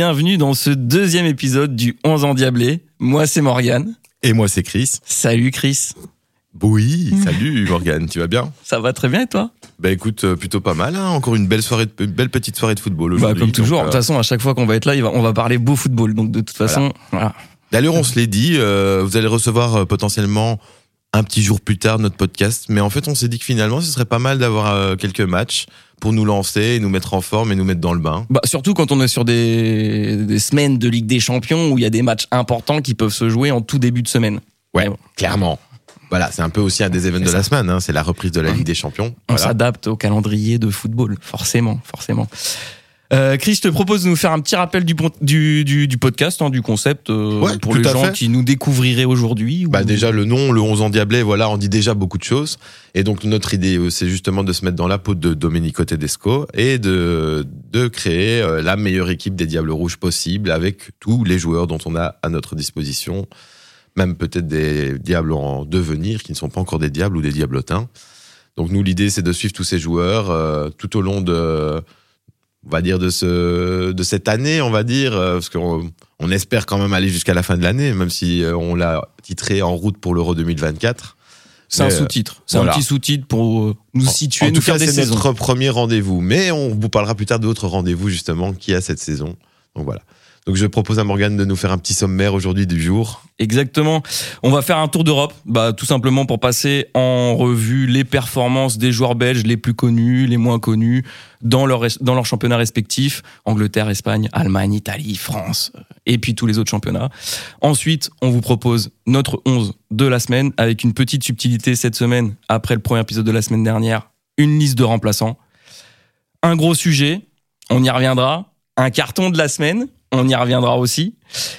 [0.00, 2.84] Bienvenue dans ce deuxième épisode du 11 ans diablé.
[3.00, 3.96] Moi c'est Morgane.
[4.22, 4.92] Et moi c'est Chris.
[5.04, 5.88] Salut Chris.
[6.62, 8.52] Oui, salut Morgane, tu vas bien?
[8.62, 9.50] Ça va très bien et toi?
[9.80, 11.08] Bah écoute, euh, plutôt pas mal, hein.
[11.08, 13.40] encore une belle soirée, de, une belle petite soirée de football Bah aujourd'hui.
[13.40, 15.32] comme toujours, de Donc, toute façon à chaque fois qu'on va être là, on va
[15.32, 16.14] parler beau football.
[16.14, 17.26] Donc de toute façon, voilà.
[17.26, 17.30] euh,
[17.72, 20.60] D'ailleurs, on se l'est dit, euh, vous allez recevoir euh, potentiellement
[21.14, 23.80] un petit jour plus tard notre podcast, mais en fait on s'est dit que finalement
[23.80, 25.66] ce serait pas mal d'avoir euh, quelques matchs
[26.00, 28.24] pour nous lancer, et nous mettre en forme et nous mettre dans le bain.
[28.30, 31.82] Bah, surtout quand on est sur des, des semaines de Ligue des Champions où il
[31.82, 34.38] y a des matchs importants qui peuvent se jouer en tout début de semaine.
[34.74, 35.58] Ouais, bon, clairement.
[36.10, 38.30] Voilà, c'est un peu aussi un des événements de la semaine, hein, c'est la reprise
[38.32, 39.14] de la Ligue des Champions.
[39.28, 39.48] On Voilà.
[39.48, 42.28] s'adapte au calendrier de football, forcément, forcément.
[43.10, 45.96] Euh, Chris, je te propose de nous faire un petit rappel du, du, du, du
[45.96, 48.12] podcast, hein, du concept, euh, Ouais, pour les gens fait.
[48.12, 49.64] qui nous découvriraient aujourd'hui.
[49.64, 52.22] ou- Bah déjà le nom, le 11 ans diablé, voilà, on dit déjà beaucoup de
[52.24, 52.58] choses.
[52.94, 55.86] Et donc notre idée, euh, c'est justement de se mettre dans la peau de Domenico
[55.86, 61.38] Tedesco et de de créer la meilleure équipe des Diables Rouges possible avec tous les
[61.38, 63.26] joueurs dont on a à notre disposition,
[63.96, 67.30] même peut-être des Diables en devenir qui ne sont pas encore des Diables ou des
[67.32, 67.88] Diablotins.
[68.58, 71.80] Donc nous l'idée c'est de suivre tous ces joueurs euh, tout au long de
[72.66, 76.30] on va dire de ce de cette année, on va dire euh, parce qu'on on
[76.30, 79.62] espère quand même aller jusqu'à la fin de l'année, même si euh, on l'a titré
[79.62, 81.16] en route pour l'Euro 2024.
[81.70, 82.42] C'est un euh, sous-titre.
[82.46, 82.72] C'est voilà.
[82.72, 85.14] un petit sous-titre pour nous situer, en nous tout faire cas, des c'est saisons.
[85.14, 86.20] notre premier rendez-vous.
[86.20, 89.36] Mais on vous parlera plus tard d'autres rendez-vous justement qui a cette saison.
[89.76, 90.00] Donc voilà.
[90.48, 93.22] Donc je propose à Morgane de nous faire un petit sommaire aujourd'hui du jour.
[93.38, 94.02] Exactement.
[94.42, 98.78] On va faire un tour d'Europe, bah, tout simplement pour passer en revue les performances
[98.78, 101.04] des joueurs belges les plus connus, les moins connus,
[101.42, 106.46] dans leur, dans leurs championnats respectifs, Angleterre, Espagne, Allemagne, Italie, France, euh, et puis tous
[106.46, 107.10] les autres championnats.
[107.60, 112.36] Ensuite, on vous propose notre 11 de la semaine, avec une petite subtilité cette semaine,
[112.48, 114.08] après le premier épisode de la semaine dernière,
[114.38, 115.36] une liste de remplaçants.
[116.42, 117.20] Un gros sujet,
[117.68, 118.54] on y reviendra.
[118.78, 121.14] Un carton de la semaine, on y reviendra aussi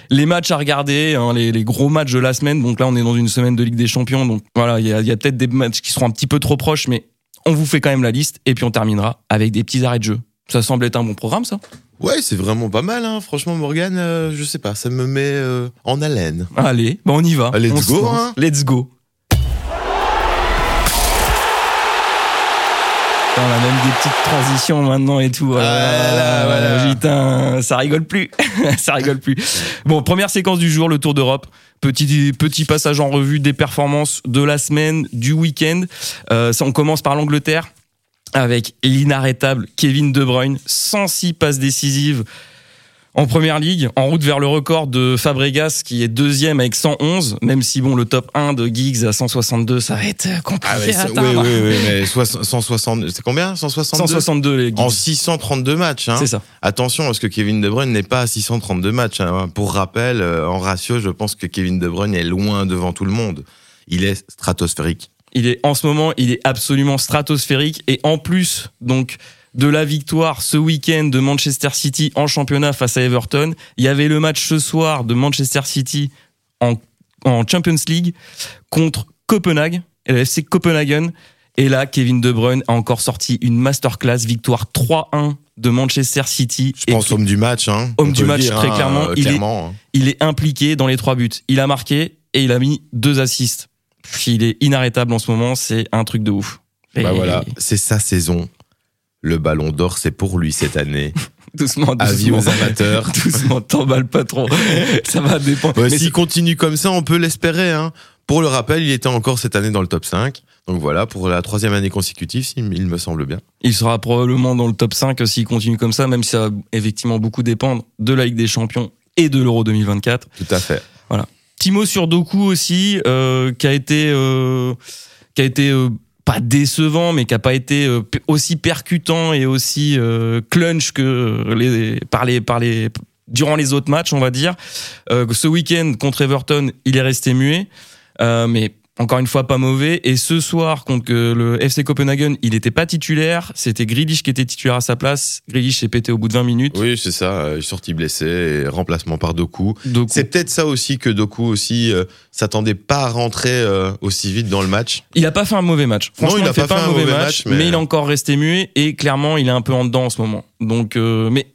[0.10, 2.62] les matchs à regarder, hein, les, les gros matchs de la semaine.
[2.62, 4.26] Donc là, on est dans une semaine de Ligue des Champions.
[4.26, 6.28] Donc voilà, il y a, il y a peut-être des matchs qui seront un petit
[6.28, 7.06] peu trop proches, mais
[7.46, 8.40] on vous fait quand même la liste.
[8.46, 10.20] Et puis on terminera avec des petits arrêts de jeu.
[10.48, 11.60] Ça semble être un bon programme, ça
[12.00, 13.06] Ouais, c'est vraiment pas mal.
[13.06, 13.20] Hein.
[13.22, 16.48] Franchement, Morgane, euh, je sais pas, ça me met euh, en haleine.
[16.56, 17.52] Allez, bon, on y va.
[17.58, 18.34] Let's On go, hein.
[18.38, 18.90] Let's go.
[23.42, 25.48] On a même des petites transitions maintenant et tout.
[25.48, 28.30] Voilà, Ah, putain, ça rigole plus.
[28.78, 29.36] ça rigole plus.
[29.86, 31.48] Bon, première séquence du jour, le Tour d'Europe.
[31.82, 35.84] Petit, petit passage en revue des performances de la semaine, du week-end.
[36.32, 37.70] Euh, ça, on commence par l'Angleterre
[38.34, 42.26] avec l'inarrêtable Kevin De Bruyne, 106 passes décisives
[43.16, 47.38] en première ligue, en route vers le record de Fabregas qui est deuxième avec 111,
[47.42, 50.80] même si bon le top 1 de Giggs à 162, ça va être compliqué Ah
[50.80, 53.56] ouais, à c'est- oui, oui, oui, mais soix- 160, c'est combien?
[53.56, 54.80] 162 162 les Giggs.
[54.80, 56.08] En 632 matchs.
[56.10, 56.18] Hein.
[56.20, 56.42] C'est ça.
[56.62, 59.22] Attention, parce que Kevin De Bruyne n'est pas à 632 matchs.
[59.22, 59.50] hein.
[59.54, 63.06] Pour rappel, euh, en ratio, je pense que Kevin De Bruyne est loin devant tout
[63.06, 63.44] le monde.
[63.88, 65.10] Il est stratosphérique.
[65.34, 69.18] Il est en ce moment, il est absolument stratosphérique et en plus donc
[69.56, 73.88] de la victoire ce week-end de Manchester City en championnat face à Everton, il y
[73.88, 76.12] avait le match ce soir de Manchester City
[76.62, 76.76] en,
[77.26, 78.14] en Champions League
[78.70, 81.10] contre Copenhague, et le FC Copenhagen.
[81.58, 86.74] Et là, Kevin De Bruyne a encore sorti une masterclass, victoire 3-1 de Manchester City.
[86.78, 87.68] Je Et pense homme du match.
[87.68, 87.94] Hein.
[87.98, 89.10] Homme du match, dire, très hein, clairement.
[89.10, 89.76] euh, Il est- clairement, hein.
[89.94, 91.30] il est impliqué dans les trois buts.
[91.50, 93.68] Il a marqué et il a mis deux assists.
[94.26, 96.62] Il est inarrêtable en ce moment, c'est un truc de ouf.
[96.96, 98.48] Bah Et- voilà, c'est sa saison.
[99.22, 101.14] Le ballon d'or, c'est pour lui cette année.
[101.56, 102.38] Doucement, Avis doucement.
[102.38, 103.12] aux amateurs.
[103.24, 104.48] doucement, t'emballes pas trop.
[105.04, 105.78] Ça va dépendre.
[105.80, 107.72] Ouais, Mais S'il continue comme ça, on peut l'espérer.
[107.72, 107.92] Hein.
[108.28, 110.44] Pour le rappel, il était encore cette année dans le top 5.
[110.68, 113.40] Donc voilà, pour la troisième année consécutive, il me semble bien.
[113.64, 116.56] il sera probablement dans le top 5 s'il continue comme ça, même si ça va
[116.72, 120.28] effectivement beaucoup dépendre de la Ligue des Champions et de l'Euro 2024.
[120.38, 120.84] Tout à fait.
[121.60, 124.74] Petit mot sur Doku aussi, euh, qui a été, euh,
[125.36, 125.90] qui a été euh,
[126.30, 131.56] pas décevant, mais qui a pas été euh, aussi percutant et aussi euh, clunch que
[131.56, 132.90] les, par les, par les,
[133.28, 134.54] durant les autres matchs, on va dire.
[135.12, 137.68] Euh, ce week-end contre Everton, il est resté muet,
[138.20, 140.02] mais encore une fois pas mauvais.
[140.04, 143.52] Et ce soir contre euh, le FC Copenhagen, il n'était pas titulaire.
[143.56, 145.42] C'était Grealish qui était titulaire à sa place.
[145.50, 146.76] Grealish s'est pété au bout de 20 minutes.
[146.78, 147.32] Oui, c'est ça.
[147.46, 149.74] euh, Il est sorti blessé et remplacement par Doku.
[150.10, 154.50] C'est peut-être ça aussi que Doku aussi euh, s'attendait pas à rentrer euh, aussi vite
[154.50, 155.04] dans le match.
[155.16, 156.10] Il a pas fait un mauvais match.
[156.22, 157.56] Non, Franchement, il a fait pas fait un mauvais match, mais...
[157.56, 160.10] mais- il est encore resté muet et clairement, il est un peu en dedans en
[160.10, 160.44] ce moment.
[160.60, 161.48] Donc, euh, mais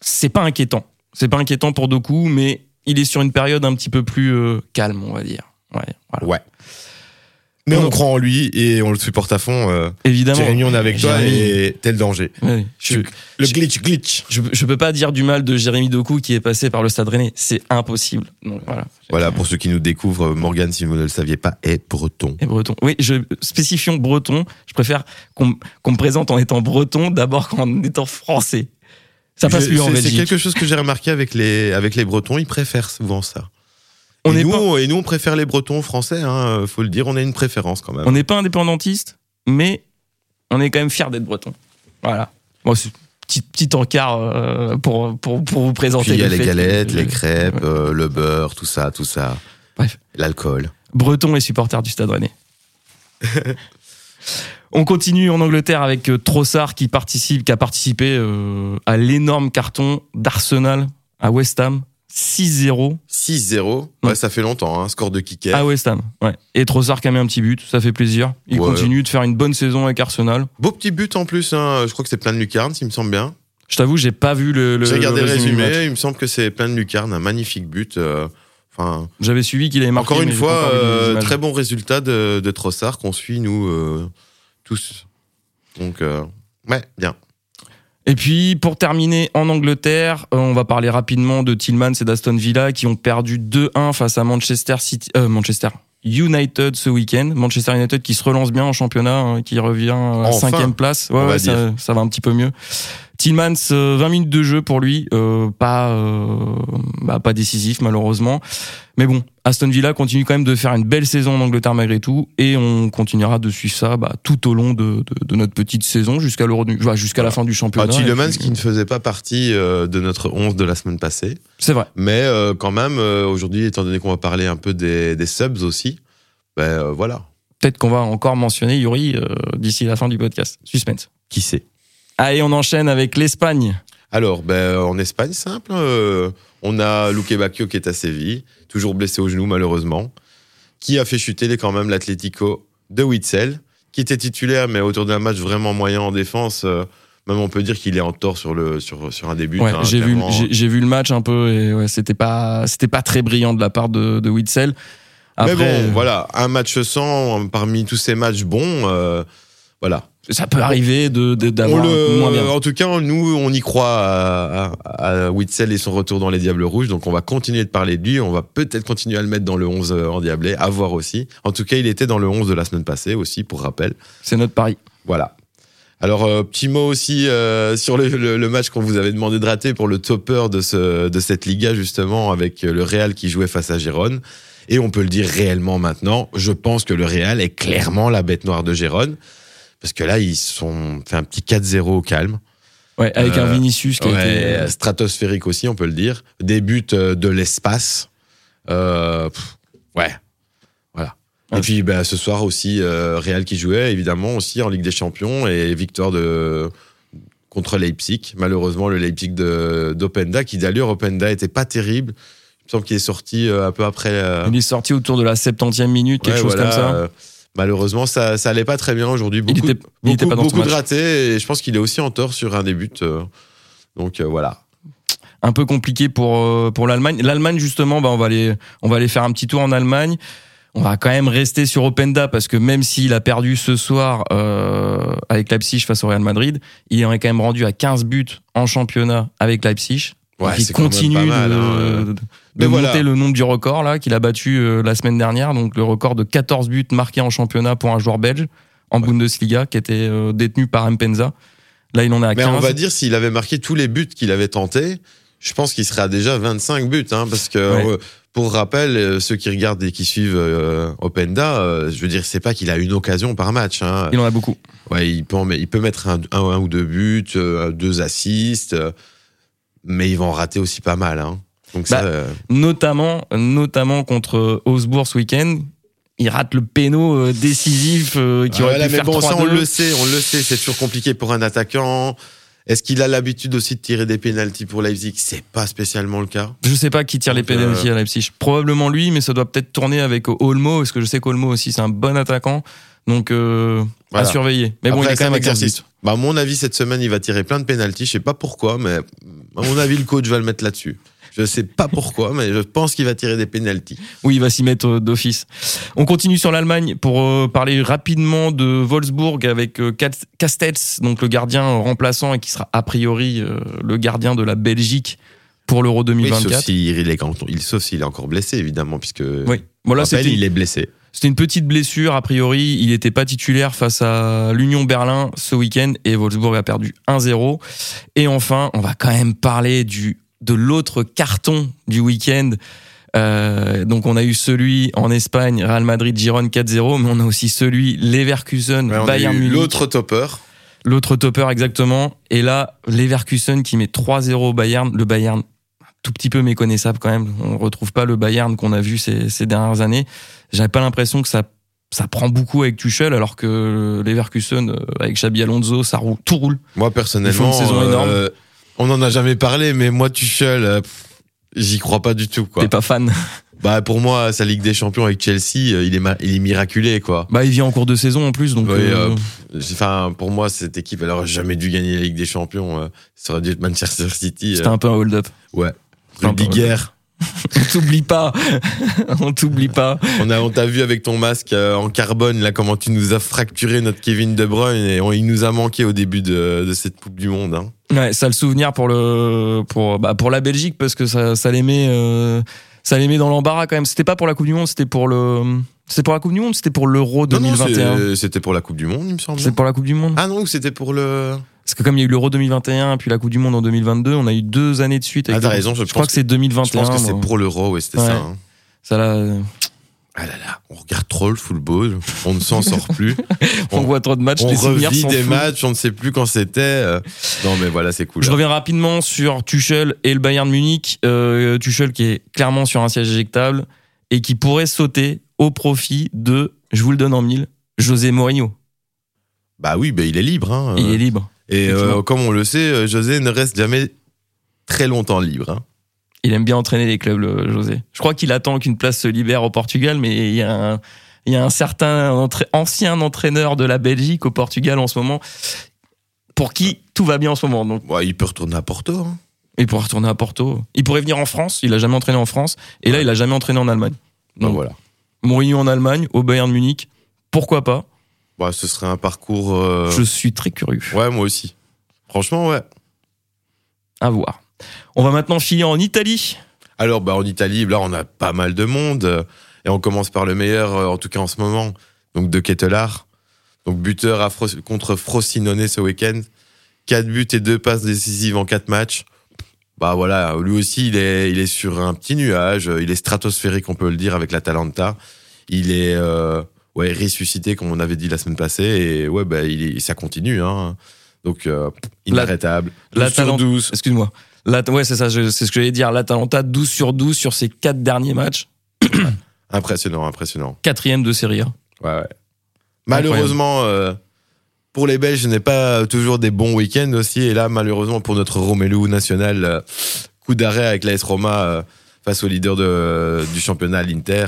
[0.00, 0.86] c'est pas inquiétant.
[1.14, 4.32] C'est pas inquiétant pour Doku, mais il est sur une période un petit peu plus
[4.72, 5.42] calme, on va dire.
[5.74, 6.26] Ouais, voilà.
[6.26, 6.38] Ouais.
[7.68, 9.70] Mais On- on croit en lui et on le supporte à fond.
[9.70, 9.90] euh.
[10.02, 10.36] Évidemment.
[10.38, 11.36] Jérémy, on est avec toi Jérémy.
[11.38, 12.32] et tel danger.
[12.42, 12.98] Ouais, je,
[13.38, 14.24] Le glitch, glitch.
[14.28, 16.88] je, je peux pas dire du mal de Jérémy Doku qui est passé par le
[16.88, 17.32] Stade Rennais.
[17.36, 18.26] C'est impossible.
[18.44, 18.84] Donc, voilà.
[19.10, 22.36] Voilà, pour ceux qui nous découvrent, Morgan, si vous ne le saviez pas, est breton.
[22.40, 22.74] Et breton.
[22.82, 24.44] Oui, je, spécifions breton.
[24.66, 25.04] Je préfère
[25.34, 28.66] qu'on me présente en étant breton d'abord qu'en étant français.
[29.36, 30.18] Ça passe mieux en c'est- C'est Belgique.
[30.18, 33.48] quelque chose que j'ai remarqué avec les, avec les bretons, ils préfèrent souvent ça.
[34.24, 36.88] On et, n'est nous, pas, et nous, on préfère les bretons français, hein, faut le
[36.88, 38.06] dire, on a une préférence quand même.
[38.06, 39.82] on n'est pas indépendantiste, mais
[40.50, 41.52] on est quand même fier d'être breton.
[42.04, 42.30] Voilà.
[42.64, 42.92] Bon, c'est
[43.26, 46.12] petit, petit encart euh, pour, pour, pour vous présenter.
[46.14, 47.60] Il y a le les galettes, que- les crêpes, Ouais.
[47.64, 49.36] euh, le beurre, tout ça, tout ça.
[49.76, 49.98] Bref.
[50.14, 50.70] L'alcool.
[50.94, 52.30] Breton et supporter du Stade Rennais.
[54.74, 59.50] On continue en Angleterre avec euh, Trossard qui participe, qui a participé euh, à l'énorme
[59.50, 60.86] carton d'Arsenal
[61.20, 61.82] à West Ham,
[62.14, 65.54] 6-0 6-0, ouais, ça fait longtemps, hein, score de kicker.
[65.54, 66.02] à West Ham.
[66.20, 66.34] Ouais.
[66.54, 68.34] Et Trossard qui a mis un petit but, ça fait plaisir.
[68.46, 68.66] Il Ouais.
[68.66, 70.44] continue de faire une bonne saison avec Arsenal.
[70.58, 72.92] Beau petit but en plus, hein, je crois que c'est plein de lucarnes, s'il me
[72.92, 73.34] semble bien.
[73.68, 74.76] Je t'avoue, j'ai pas vu le.
[74.76, 77.66] le J'ai regardé le résumé il me semble que c'est plein de lucarnes, un magnifique
[77.68, 77.96] but.
[77.96, 78.28] euh,
[78.76, 80.12] Enfin, J'avais suivi qu'il avait marqué.
[80.14, 84.08] encore une fois, euh, très bon résultat de, de Trossard qu'on suit nous euh,
[84.64, 85.06] tous.
[85.78, 86.02] Donc,
[86.68, 87.14] ouais, bien.
[88.06, 92.36] Et puis, pour terminer en Angleterre, euh, on va parler rapidement de Tillmans et d'Aston
[92.36, 95.68] Villa qui ont perdu 2-1 face à Manchester City, euh, Manchester
[96.04, 97.30] United ce week-end.
[97.34, 101.10] Manchester United qui se relance bien en championnat, hein, qui revient à Enfin, cinquième place.
[101.10, 102.50] Ouais, va ouais, ça, ça va un petit peu mieux.
[103.22, 106.36] Tillmans, euh, 20 minutes de jeu pour lui, euh, pas, euh,
[107.02, 108.40] bah, pas décisif malheureusement.
[108.98, 112.00] Mais bon, Aston Villa continue quand même de faire une belle saison en Angleterre malgré
[112.00, 115.54] tout, et on continuera de suivre ça bah, tout au long de, de, de notre
[115.54, 117.92] petite saison jusqu'à l'Euro, bah, jusqu'à la fin du Ah, championnat.
[117.92, 121.38] Et puis, qui ne faisait pas partie euh, de notre 11 de la semaine passée.
[121.60, 121.86] C'est vrai.
[121.94, 125.26] Mais euh, quand même, euh, aujourd'hui, étant donné qu'on va parler un peu des, des
[125.26, 126.00] subs aussi,
[126.56, 127.22] ben euh, voilà,
[127.60, 129.24] Peut-être qu'on va encore mentionner Yuri euh,
[129.56, 130.58] d'ici la fin du podcast.
[130.64, 131.08] Suspense.
[131.28, 131.64] qui sait?
[132.22, 133.76] Allez, on enchaîne avec l'Espagne.
[134.12, 136.30] Alors, ben, en Espagne, simple, euh,
[136.62, 140.12] on a Luque Bacchio qui est à Séville, toujours blessé au genou malheureusement,
[140.78, 143.58] qui a fait chuter quand même l'Atlético de Witzel,
[143.90, 146.62] qui était titulaire, mais autour d'un match vraiment moyen en défense.
[146.64, 146.84] euh,
[147.26, 149.58] même on peut dire qu'il est en tort sur, le, sur, sur un début.
[149.60, 150.16] Ouais, j'ai vu,
[150.50, 153.60] j'ai- vu le match un peu et ouais, c'était pas, c'était pas très brillant de
[153.60, 154.74] la part de, de Witzel.
[155.36, 159.24] Après, mais bon, voilà, un match sans parmi tous ces matchs bons, euh,
[159.80, 160.08] voilà.
[160.30, 162.46] Ça peut arriver de, d'avoir le- moins bien.
[162.46, 166.30] En tout cas, nous, on y croit à, à, à Witzel et son retour dans
[166.30, 166.88] les Diables Rouges.
[166.88, 168.20] Donc, on va continuer de parler de lui.
[168.20, 171.26] On va peut-être continuer à le mettre dans le 11 en Diablé, à voir aussi.
[171.44, 173.94] En tout cas, il était dans le 11 de la semaine passée aussi, pour rappel.
[174.22, 174.76] C'est notre pari.
[175.06, 175.34] Voilà.
[176.00, 179.38] Alors, euh, petit mot aussi euh, sur le, le- le match qu'on vous avait demandé
[179.38, 183.28] de rater pour le topper de, ce, de cette Liga, justement, avec le Real qui
[183.28, 184.20] jouait face à Gérone.
[184.68, 188.22] Et on peut le dire réellement maintenant, je pense que le Real est clairement la
[188.22, 189.16] bête noire de Gérone.
[189.82, 192.38] Parce que là, ils sont fait un petit 4-0 au calme.
[192.98, 194.70] Ouais, avec un Euh, Vinicius qui a Ouais, été.
[194.70, 196.22] stratosphérique aussi, on peut le dire.
[196.40, 198.08] Des buts euh, de l'espace.
[198.70, 199.28] Euh,
[199.96, 200.14] ouais,
[200.94, 201.16] voilà.
[201.56, 204.90] Et puis bah, ce soir aussi, euh, Real qui jouait, évidemment, aussi en Ligue des
[204.92, 206.70] Champions et victoire de
[207.48, 208.34] contre Leipzig.
[208.36, 212.14] Malheureusement, le Leipzig de d'Openda, qui d'ailleurs, Openda était pas terrible.
[212.60, 214.10] Il me semble qu'il est sorti euh, un peu après.
[214.12, 217.10] euh, Il est sorti autour de la 70e minute, quelque ouais, chose voilà, comme ça.
[217.56, 219.40] Malheureusement, ça, ça allait pas très bien aujourd'hui.
[219.46, 221.60] il Beaucoup, était, il était beaucoup, pas dans ce beaucoup de ratés et je pense
[221.62, 222.90] qu'il est aussi en tort sur un des buts.
[223.02, 223.22] euh,
[223.96, 224.62] donc euh, voilà.
[225.42, 227.20] un peu compliqué pour euh, pour l'Allemagne.
[227.22, 230.16] L'Allemagne justement, bah on va aller on va aller faire un petit tour en Allemagne.
[230.74, 234.24] On va quand même rester sur Openda parce que même s'il a perdu ce soir
[234.32, 238.06] euh, avec Leipzig face au Real Madrid, il en est quand même rendu à 15
[238.06, 240.14] buts en championnat avec Leipzig.
[240.42, 242.04] Ouais, quand même continue pas mal, de, hein.
[242.04, 242.14] de
[242.56, 243.02] Mais monter voilà.
[243.02, 246.14] le nombre du record là qu'il a battu euh, la semaine dernière, donc le record
[246.14, 248.46] de 14 buts marqués en championnat pour un joueur belge
[248.90, 251.32] en Bundesliga qui était euh, détenu par Mpenza.
[251.94, 252.54] Là, il en est à Mais 15.
[252.54, 254.96] on va dire s'il avait marqué tous les buts qu'il avait tentés,
[255.40, 257.86] je pense qu'il serait à déjà 25 buts, hein, parce que Ouais.
[257.92, 257.96] euh,
[258.32, 262.40] pour rappel, ceux qui regardent et qui suivent euh, Openda, euh, je veux dire, c'est
[262.40, 263.82] pas qu'il a une occasion par match.
[263.82, 264.08] Hein.
[264.10, 264.56] Il en a beaucoup.
[264.90, 268.00] Ouais, il peut, en il peut mettre un, un- un ou deux buts, euh, deux
[268.00, 268.74] assists,
[269.84, 271.18] mais il va en rater aussi pas mal.
[271.18, 271.40] Hein.
[271.74, 275.58] Donc ça, Bah, euh, notamment, notamment contre Augsbourg ce week-end.
[276.18, 279.30] Il rate le péno euh, décisif euh, qui aurait voilà, pu mais faire bon, ça
[279.34, 279.40] 3-2.
[279.40, 282.14] on le sait, on le sait, c'est toujours compliqué pour un attaquant.
[282.66, 285.14] Est-ce qu'il a l'habitude aussi de tirer des pénalties pour Leipzig?
[285.16, 286.52] C'est pas spécialement le cas.
[286.64, 288.30] Je sais pas qui tire les pénalties à Leipzig.
[288.38, 291.72] Probablement lui, mais ça doit peut-être tourner avec Olmo, parce que je sais qu'Olmo aussi
[291.72, 292.62] c'est un bon attaquant.
[293.06, 294.28] Donc euh, Voilà.
[294.28, 294.74] à surveiller.
[294.82, 295.84] Mais bon, Après, il est quand même à 15 exercice.
[296.02, 298.06] Bah, à mon avis, cette semaine, il va tirer plein de pénalties.
[298.06, 298.96] Je sais pas pourquoi, mais
[299.56, 300.98] à mon avis, le coach va le mettre là-dessus.
[301.36, 303.98] Je sais pas pourquoi, mais je pense qu'il va tirer des pénalties.
[304.22, 305.46] Oui, il va s'y mettre euh, d'office.
[305.96, 309.80] On continue sur l'Allemagne pour euh, parler rapidement de Wolfsburg avec
[310.36, 313.42] Castells, donc le gardien remplaçant et qui sera a priori
[313.82, 315.18] le gardien de la Belgique
[315.66, 316.44] pour l'Euro 2024.
[317.48, 319.62] Oui, sauf s'il est, encore blessé, évidemment, puisque oui.
[319.84, 320.90] Voilà, il est blessé.
[321.12, 322.78] C'était une petite blessure, a priori.
[322.80, 327.60] Il n'était pas titulaire face à l'Union Berlin ce week-end et Wolfsburg a perdu 1-0.
[328.16, 332.50] Et enfin, on va quand même parler du, de l'autre carton du week-end.
[333.14, 337.24] Euh, donc on a eu celui en Espagne, Real Madrid, Giron 4-0, mais on a
[337.24, 339.52] aussi celui Leverkusen, Bayern Munich.
[339.52, 340.26] L'autre topper.
[340.84, 342.16] L'autre topper exactement.
[342.30, 344.90] Et là, Leverkusen qui met 3-0 au Bayern.
[344.96, 345.42] Le Bayern
[346.02, 347.32] tout petit peu méconnaissable quand même.
[347.42, 350.06] On retrouve pas le Bayern qu'on a vu ces, ces dernières années.
[350.52, 351.42] J'avais pas l'impression que ça
[351.92, 356.36] ça prend beaucoup avec Tuchel alors que Leverkusen euh, avec Xabi Alonso ça roule tout
[356.36, 356.58] roule.
[356.74, 357.52] Moi personnellement.
[357.62, 358.30] Euh,
[358.78, 360.80] on en a jamais parlé mais moi Tuchel euh,
[361.54, 362.48] j'y crois pas du tout.
[362.58, 363.12] T'es pas fan
[363.62, 367.28] Bah pour moi sa Ligue des Champions avec Chelsea il est il est miraculé quoi.
[367.30, 368.68] Bah il vient en cours de saison en plus donc
[369.70, 373.34] enfin pour moi cette équipe elle aurait jamais dû gagner la Ligue des Champions ça
[373.34, 374.56] aurait dû être Manchester City.
[374.56, 375.28] C'était un peu un hold up.
[375.52, 375.70] Ouais.
[376.20, 376.94] Le Biguerre.
[377.56, 378.32] on t'oublie pas.
[379.20, 379.98] on t'oublie pas.
[380.20, 383.12] On a, on t'a vu avec ton masque euh, en carbone, là, comment tu nous
[383.12, 386.74] as fracturé notre Kevin De Bruyne et il nous a manqué au début de, de
[386.74, 387.72] cette Coupe du Monde, hein.
[387.92, 391.50] Ouais, ça le souvenir pour le, pour, bah, pour la Belgique parce que ça, ça
[391.50, 392.40] les met, euh,
[392.82, 393.84] ça les met dans l'embarras quand même.
[393.84, 396.40] C'était pas pour la Coupe du Monde, c'était pour le, c'était pour la Coupe du
[396.40, 398.14] Monde, c'était pour l'Euro 2021.
[398.16, 399.40] c'était pour la Coupe du Monde, il me semble.
[399.40, 400.14] C'était pour la Coupe du Monde.
[400.16, 401.36] Ah non, c'était pour le.
[401.72, 403.62] Parce que comme il y a eu l'Euro 2021 puis la Coupe du Monde en
[403.62, 405.30] 2022, on a eu deux années de suite.
[405.30, 406.64] Avec ah t'as raison, je, crois que, c'est 2021.
[406.66, 408.14] Je pense que c'est pour l'Euro, ouais, c'était ça.
[408.14, 408.36] Hein.
[408.82, 409.38] Ça là.
[410.14, 413.16] Ah là là, on regarde trop le football, on ne s'en sort plus.
[413.72, 416.60] on, voit trop de matchs, on revit des matchs, on ne sait plus quand c'était.
[416.60, 417.00] Euh.
[417.42, 418.22] Non mais voilà, c'est cool.
[418.22, 420.98] Je reviens rapidement sur Tuchel et le Bayern Munich.
[421.06, 423.64] Euh, Tuchel qui est clairement sur un siège éjectable
[424.10, 427.46] et qui pourrait sauter au profit de, je vous le donne en mille,
[427.78, 428.52] José Mourinho.
[429.58, 430.52] Bah oui, bah il est libre.
[430.52, 430.74] Hein.
[430.76, 431.30] Il est libre.
[431.48, 433.92] Et euh, comme on le sait, euh, José ne reste jamais
[434.66, 435.50] très longtemps libre.
[435.50, 435.60] Hein.
[436.24, 437.82] Il aime bien entraîner les clubs, José.
[437.92, 440.80] Je crois qu'il attend qu'une place se libère au Portugal, mais il y a un,
[441.26, 445.20] il y a un certain ancien entraîneur de la Belgique au Portugal en ce moment,
[446.34, 447.64] pour qui tout va bien en ce moment.
[447.64, 447.82] Donc.
[448.02, 449.00] il peut retourner à Porto.
[449.00, 449.18] Hein.
[449.58, 450.62] Il pourrait retourner à Porto.
[450.74, 451.60] Il pourrait venir en France.
[451.62, 452.56] Il a jamais entraîné en France.
[452.82, 453.94] Et là, il a jamais entraîné en Allemagne.
[454.36, 454.72] Donc voilà.
[455.22, 456.88] Mourinho en Allemagne, au Bayern Munich.
[457.30, 457.84] Pourquoi pas?
[458.42, 459.54] Bah, ce serait un parcours.
[459.54, 460.80] Euh, Je suis très curieux.
[460.94, 461.54] Ouais, moi aussi.
[462.08, 462.60] Franchement, ouais.
[464.00, 464.42] À voir.
[464.96, 466.36] On va maintenant filer en Italie.
[466.78, 469.26] Alors, bah, en Italie, là, on a pas mal de monde.
[469.64, 471.72] Et on commence par le meilleur, euh, en tout cas en ce moment.
[472.14, 473.06] Donc, de Kettelard.
[473.64, 474.28] Donc, buteur
[474.64, 476.20] contre Frosinone ce week-end.
[476.86, 479.04] 4 buts et 2 passes décisives en 4 matchs.
[479.78, 482.70] Bah voilà, lui aussi, il est, il est sur un petit nuage.
[482.80, 484.96] Il est stratosphérique, on peut le dire, avec l'Atalanta.
[485.48, 486.42] Il est, euh,
[486.74, 488.64] ouais, ressuscité, comme on avait dit la semaine passée.
[488.64, 490.42] Et ouais, bah, il, ça continue.
[490.42, 490.76] Hein.
[491.24, 491.70] Donc, euh,
[492.06, 492.72] inarrêtable.
[492.92, 493.68] La, 12 sur 12.
[493.72, 494.12] Excuse-moi.
[494.46, 495.92] Ouais, c'est ça, c'est ce que j'allais dire.
[495.92, 498.48] L'Atalanta, 12 sur 12 sur ses 4 derniers matchs.
[499.50, 500.58] impressionnant, impressionnant.
[500.62, 501.46] Quatrième de série A.
[501.82, 502.08] Ouais, ouais.
[502.86, 503.92] Malheureusement, euh,
[504.72, 507.20] pour les Belges, je n'ai pas toujours des bons week-ends aussi.
[507.20, 509.60] Et là, malheureusement, pour notre Romelu national, euh,
[510.18, 511.64] coup d'arrêt avec l'AS Roma
[512.04, 514.26] face au leader de, du championnat, l'Inter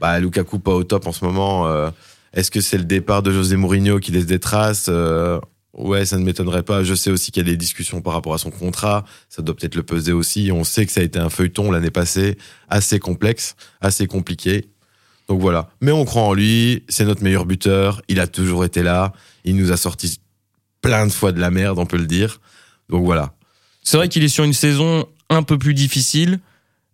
[0.00, 1.66] bah, Lukaku pas au top en ce moment.
[1.66, 1.90] Euh,
[2.32, 5.40] est-ce que c'est le départ de José Mourinho qui laisse des traces euh,
[5.72, 6.82] Ouais, ça ne m'étonnerait pas.
[6.82, 9.04] Je sais aussi qu'il y a des discussions par rapport à son contrat.
[9.28, 10.50] Ça doit peut-être le peser aussi.
[10.52, 12.36] On sait que ça a été un feuilleton l'année passée,
[12.68, 14.66] assez complexe, assez compliqué.
[15.28, 15.68] Donc voilà.
[15.80, 16.84] Mais on croit en lui.
[16.88, 18.02] C'est notre meilleur buteur.
[18.08, 19.12] Il a toujours été là.
[19.44, 20.20] Il nous a sorti
[20.80, 22.40] plein de fois de la merde, on peut le dire.
[22.88, 23.34] Donc voilà.
[23.82, 26.40] C'est vrai qu'il est sur une saison un peu plus difficile.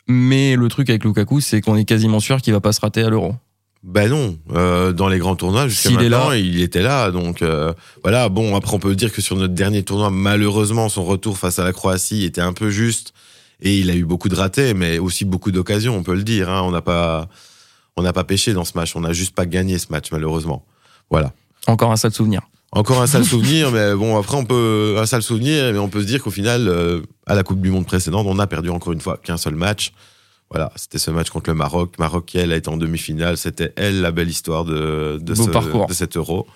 [0.07, 3.03] Mais le truc avec Lukaku, c'est qu'on est quasiment sûr qu'il va pas se rater
[3.03, 3.35] à l'Euro.
[3.83, 6.37] Ben non, euh, dans les grands tournois jusqu'à maintenant, là...
[6.39, 7.11] il était là.
[7.11, 8.31] Donc euh, voilà.
[8.31, 11.65] Bon, après on peut dire que sur notre dernier tournoi, malheureusement, son retour face à
[11.65, 13.13] la Croatie était un peu juste
[13.61, 15.97] et il a eu beaucoup de ratés, mais aussi beaucoup d'occasions.
[15.97, 16.49] On peut le dire.
[16.49, 16.63] Hein.
[16.65, 17.29] On n'a pas,
[17.97, 18.97] on n'a pas pêché dans ce match.
[18.97, 20.65] On n'a juste pas gagné ce match, malheureusement.
[21.11, 21.33] Voilà.
[21.67, 22.43] Encore un sale souvenir.
[22.75, 26.01] Encore un sale souvenir, mais bon, après, on peut, un sale souvenir, mais on peut
[26.01, 28.93] se dire qu'au final, euh, à la Coupe du Monde précédente, on a perdu encore
[28.93, 29.93] une fois qu'un seul match.
[30.51, 31.95] Voilà, c'était ce match contre le Maroc.
[32.01, 33.37] Maroc, qui, elle, a été en demi-finale.
[33.37, 35.87] C'était, elle, la belle histoire de, de, ce, parcours.
[35.87, 36.49] de cet euro.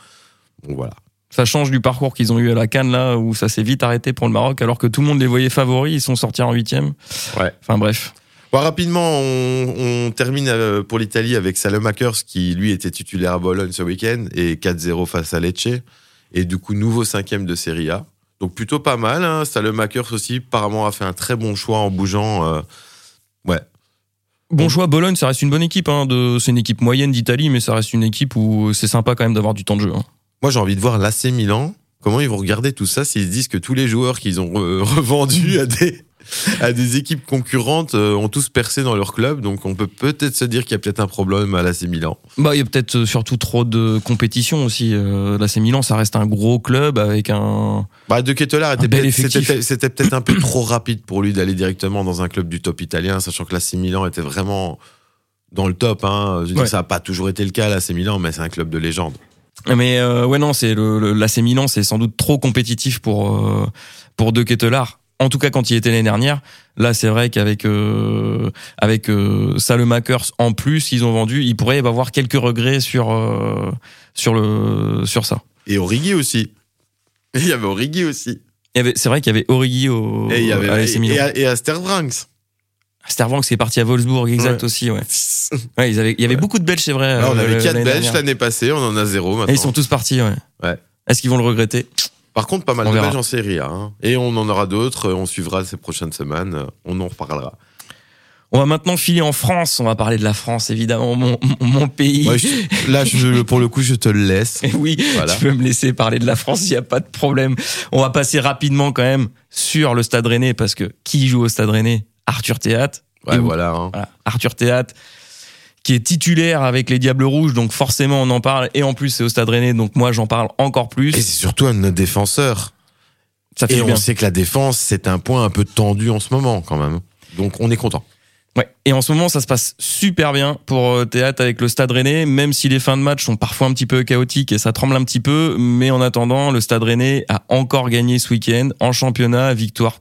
[0.66, 0.94] Donc voilà.
[1.30, 3.84] Ça change du parcours qu'ils ont eu à la Cannes, là, où ça s'est vite
[3.84, 5.94] arrêté pour le Maroc, alors que tout le monde les voyait favoris.
[5.94, 6.94] Ils sont sortis en huitième.
[7.38, 7.52] Ouais.
[7.60, 8.12] Enfin, bref.
[8.50, 13.70] Bon, rapidement, on, termine euh, pour l'Italie avec Salemakers, qui, lui, était titulaire à Bologne
[13.70, 15.68] ce week-end, et 4-0 face à Lecce
[16.32, 18.06] et du coup nouveau cinquième de Serie A.
[18.40, 19.24] Donc plutôt pas mal.
[19.24, 19.42] Hein.
[19.72, 22.46] Makers aussi, apparemment, a fait un très bon choix en bougeant.
[22.46, 22.60] Euh,
[23.46, 23.60] ouais.
[24.50, 25.88] Bon choix, Bologne, ça reste une bonne équipe.
[25.88, 26.38] Hein, de...
[26.38, 29.34] C'est une équipe moyenne d'Italie, mais ça reste une équipe où c'est sympa quand même
[29.34, 29.92] d'avoir du temps de jeu.
[29.94, 30.04] Hein.
[30.42, 31.74] Moi, j'ai envie de voir l'AC Milan.
[32.00, 34.52] Comment ils vont regarder tout ça s'ils se disent que tous les joueurs qu'ils ont
[34.84, 36.04] revendus à des,
[36.60, 39.40] à des équipes concurrentes euh, ont tous percé dans leur club.
[39.40, 42.18] Donc on peut peut-être se dire qu'il y a peut-être un problème à l'AC Milan.
[42.36, 44.90] Bah, il y a peut-être euh, surtout trop de compétition aussi.
[44.94, 47.86] Euh, L'AC Milan, ça reste un gros club avec un.
[48.08, 48.76] Bah, de Ketelaar
[49.60, 52.80] c'était peut-être un peu trop rapide pour lui d'aller directement dans un club du top
[52.80, 54.78] italien, sachant que l'AC Milan était vraiment
[55.52, 56.04] dans le top.
[56.04, 56.42] Hein.
[56.44, 58.48] Je veux dire, ça n'a pas toujours été le cas, l'AC Milan, mais c'est un
[58.48, 59.14] club de légende.
[59.66, 63.70] Mais ouais, non, c'est l'AC Milan, c'est sans doute trop compétitif pour,
[64.16, 66.40] pour De Ketelaar en tout cas quand il était l'année dernière.
[66.76, 71.42] Là, c'est vrai qu'avec euh, avec euh, Salemakers en plus, ils ont vendu.
[71.42, 73.70] Il pourrait y avoir quelques regrets sur euh,
[74.14, 75.42] sur le sur ça.
[75.66, 76.52] Et Origi aussi.
[77.34, 78.40] Il y avait Origi aussi.
[78.74, 82.26] C'est vrai qu'il y avait Origi au et il y avait à, et, Astervranks.
[83.04, 85.00] Astervranks qui est parti à Wolfsburg, exact aussi, ouais.
[85.78, 87.18] ouais ils avaient, il y avait beaucoup de Belges, c'est vrai.
[87.24, 89.52] on avait quatre Belges l'année passée, on en a zéro maintenant.
[89.52, 90.34] Et ils sont tous partis, ouais.
[90.62, 90.76] ouais.
[91.08, 91.88] Est-ce qu'ils vont le regretter?
[92.38, 93.92] Par contre, pas mal de Belges en Hein.
[94.00, 95.12] Et on en aura d'autres.
[95.12, 96.66] On suivra ces prochaines semaines.
[96.84, 97.54] On en reparlera.
[98.52, 99.80] On va maintenant filer en France.
[99.80, 102.28] On va parler de la France, évidemment, mon, pays.
[102.86, 104.62] là, je, pour le coup, je te le laisse.
[104.74, 107.56] oui, tu peux me laisser parler de la France, il n'y a pas de problème.
[107.90, 111.48] On va passer rapidement quand même sur le Stade Rennais, parce que qui joue au
[111.48, 112.06] Stade Rennais?
[112.26, 113.00] Arthur Théâtre.
[113.26, 113.90] Ouais, voilà, hein.
[113.92, 114.08] voilà.
[114.24, 114.94] Arthur Théâtre
[115.88, 119.08] qui est titulaire avec les Diables Rouges, donc forcément on en parle, et en plus
[119.08, 121.16] c'est au Stade Rennais, donc moi j'en parle encore plus.
[121.16, 122.74] Et c'est surtout un de nos défenseurs.
[123.56, 126.20] Ça fait et on sait que la défense, c'est un point un peu tendu en
[126.20, 127.00] ce moment quand même.
[127.38, 128.04] Donc on est content.
[128.54, 128.68] Ouais.
[128.84, 131.90] Et en ce moment, ça se passe super bien pour euh, Théâtre avec le Stade
[131.90, 134.74] Rennais, même si les fins de match sont parfois un petit peu chaotiques et ça
[134.74, 135.56] tremble un petit peu.
[135.58, 140.00] Mais en attendant, le Stade Rennais a encore gagné ce week-end en championnat, victoire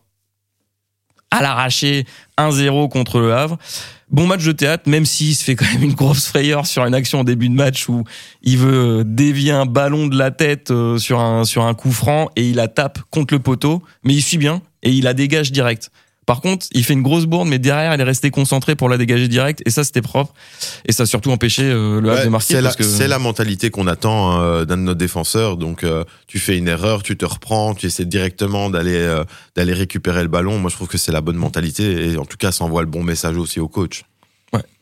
[1.32, 2.06] à l'arraché
[2.38, 3.58] 1-0 contre le Havre.
[4.10, 6.94] Bon match de théâtre, même s'il se fait quand même une grosse frayeur sur une
[6.94, 8.06] action au début de match où
[8.42, 12.30] il veut dévier un ballon de la tête euh, sur un, sur un coup franc
[12.38, 15.52] et il la tape contre le poteau, mais il suit bien et il la dégage
[15.52, 15.92] direct.
[16.28, 18.98] Par contre, il fait une grosse bourde, mais derrière, il est resté concentré pour la
[18.98, 20.34] dégager direct, et ça, c'était propre.
[20.86, 22.62] Et ça a surtout empêché euh, le Havre de marquer.
[22.84, 25.56] C'est la, mentalité qu'on attend euh, d'un de nos défenseurs.
[25.56, 29.24] Donc, euh, tu fais une erreur, tu te reprends, tu essaies directement d'aller
[29.56, 30.60] d'aller récupérer le ballon.
[30.60, 32.90] Moi, je trouve que c'est la bonne mentalité, et en tout cas, ça envoie le
[32.90, 34.04] bon message aussi au coach.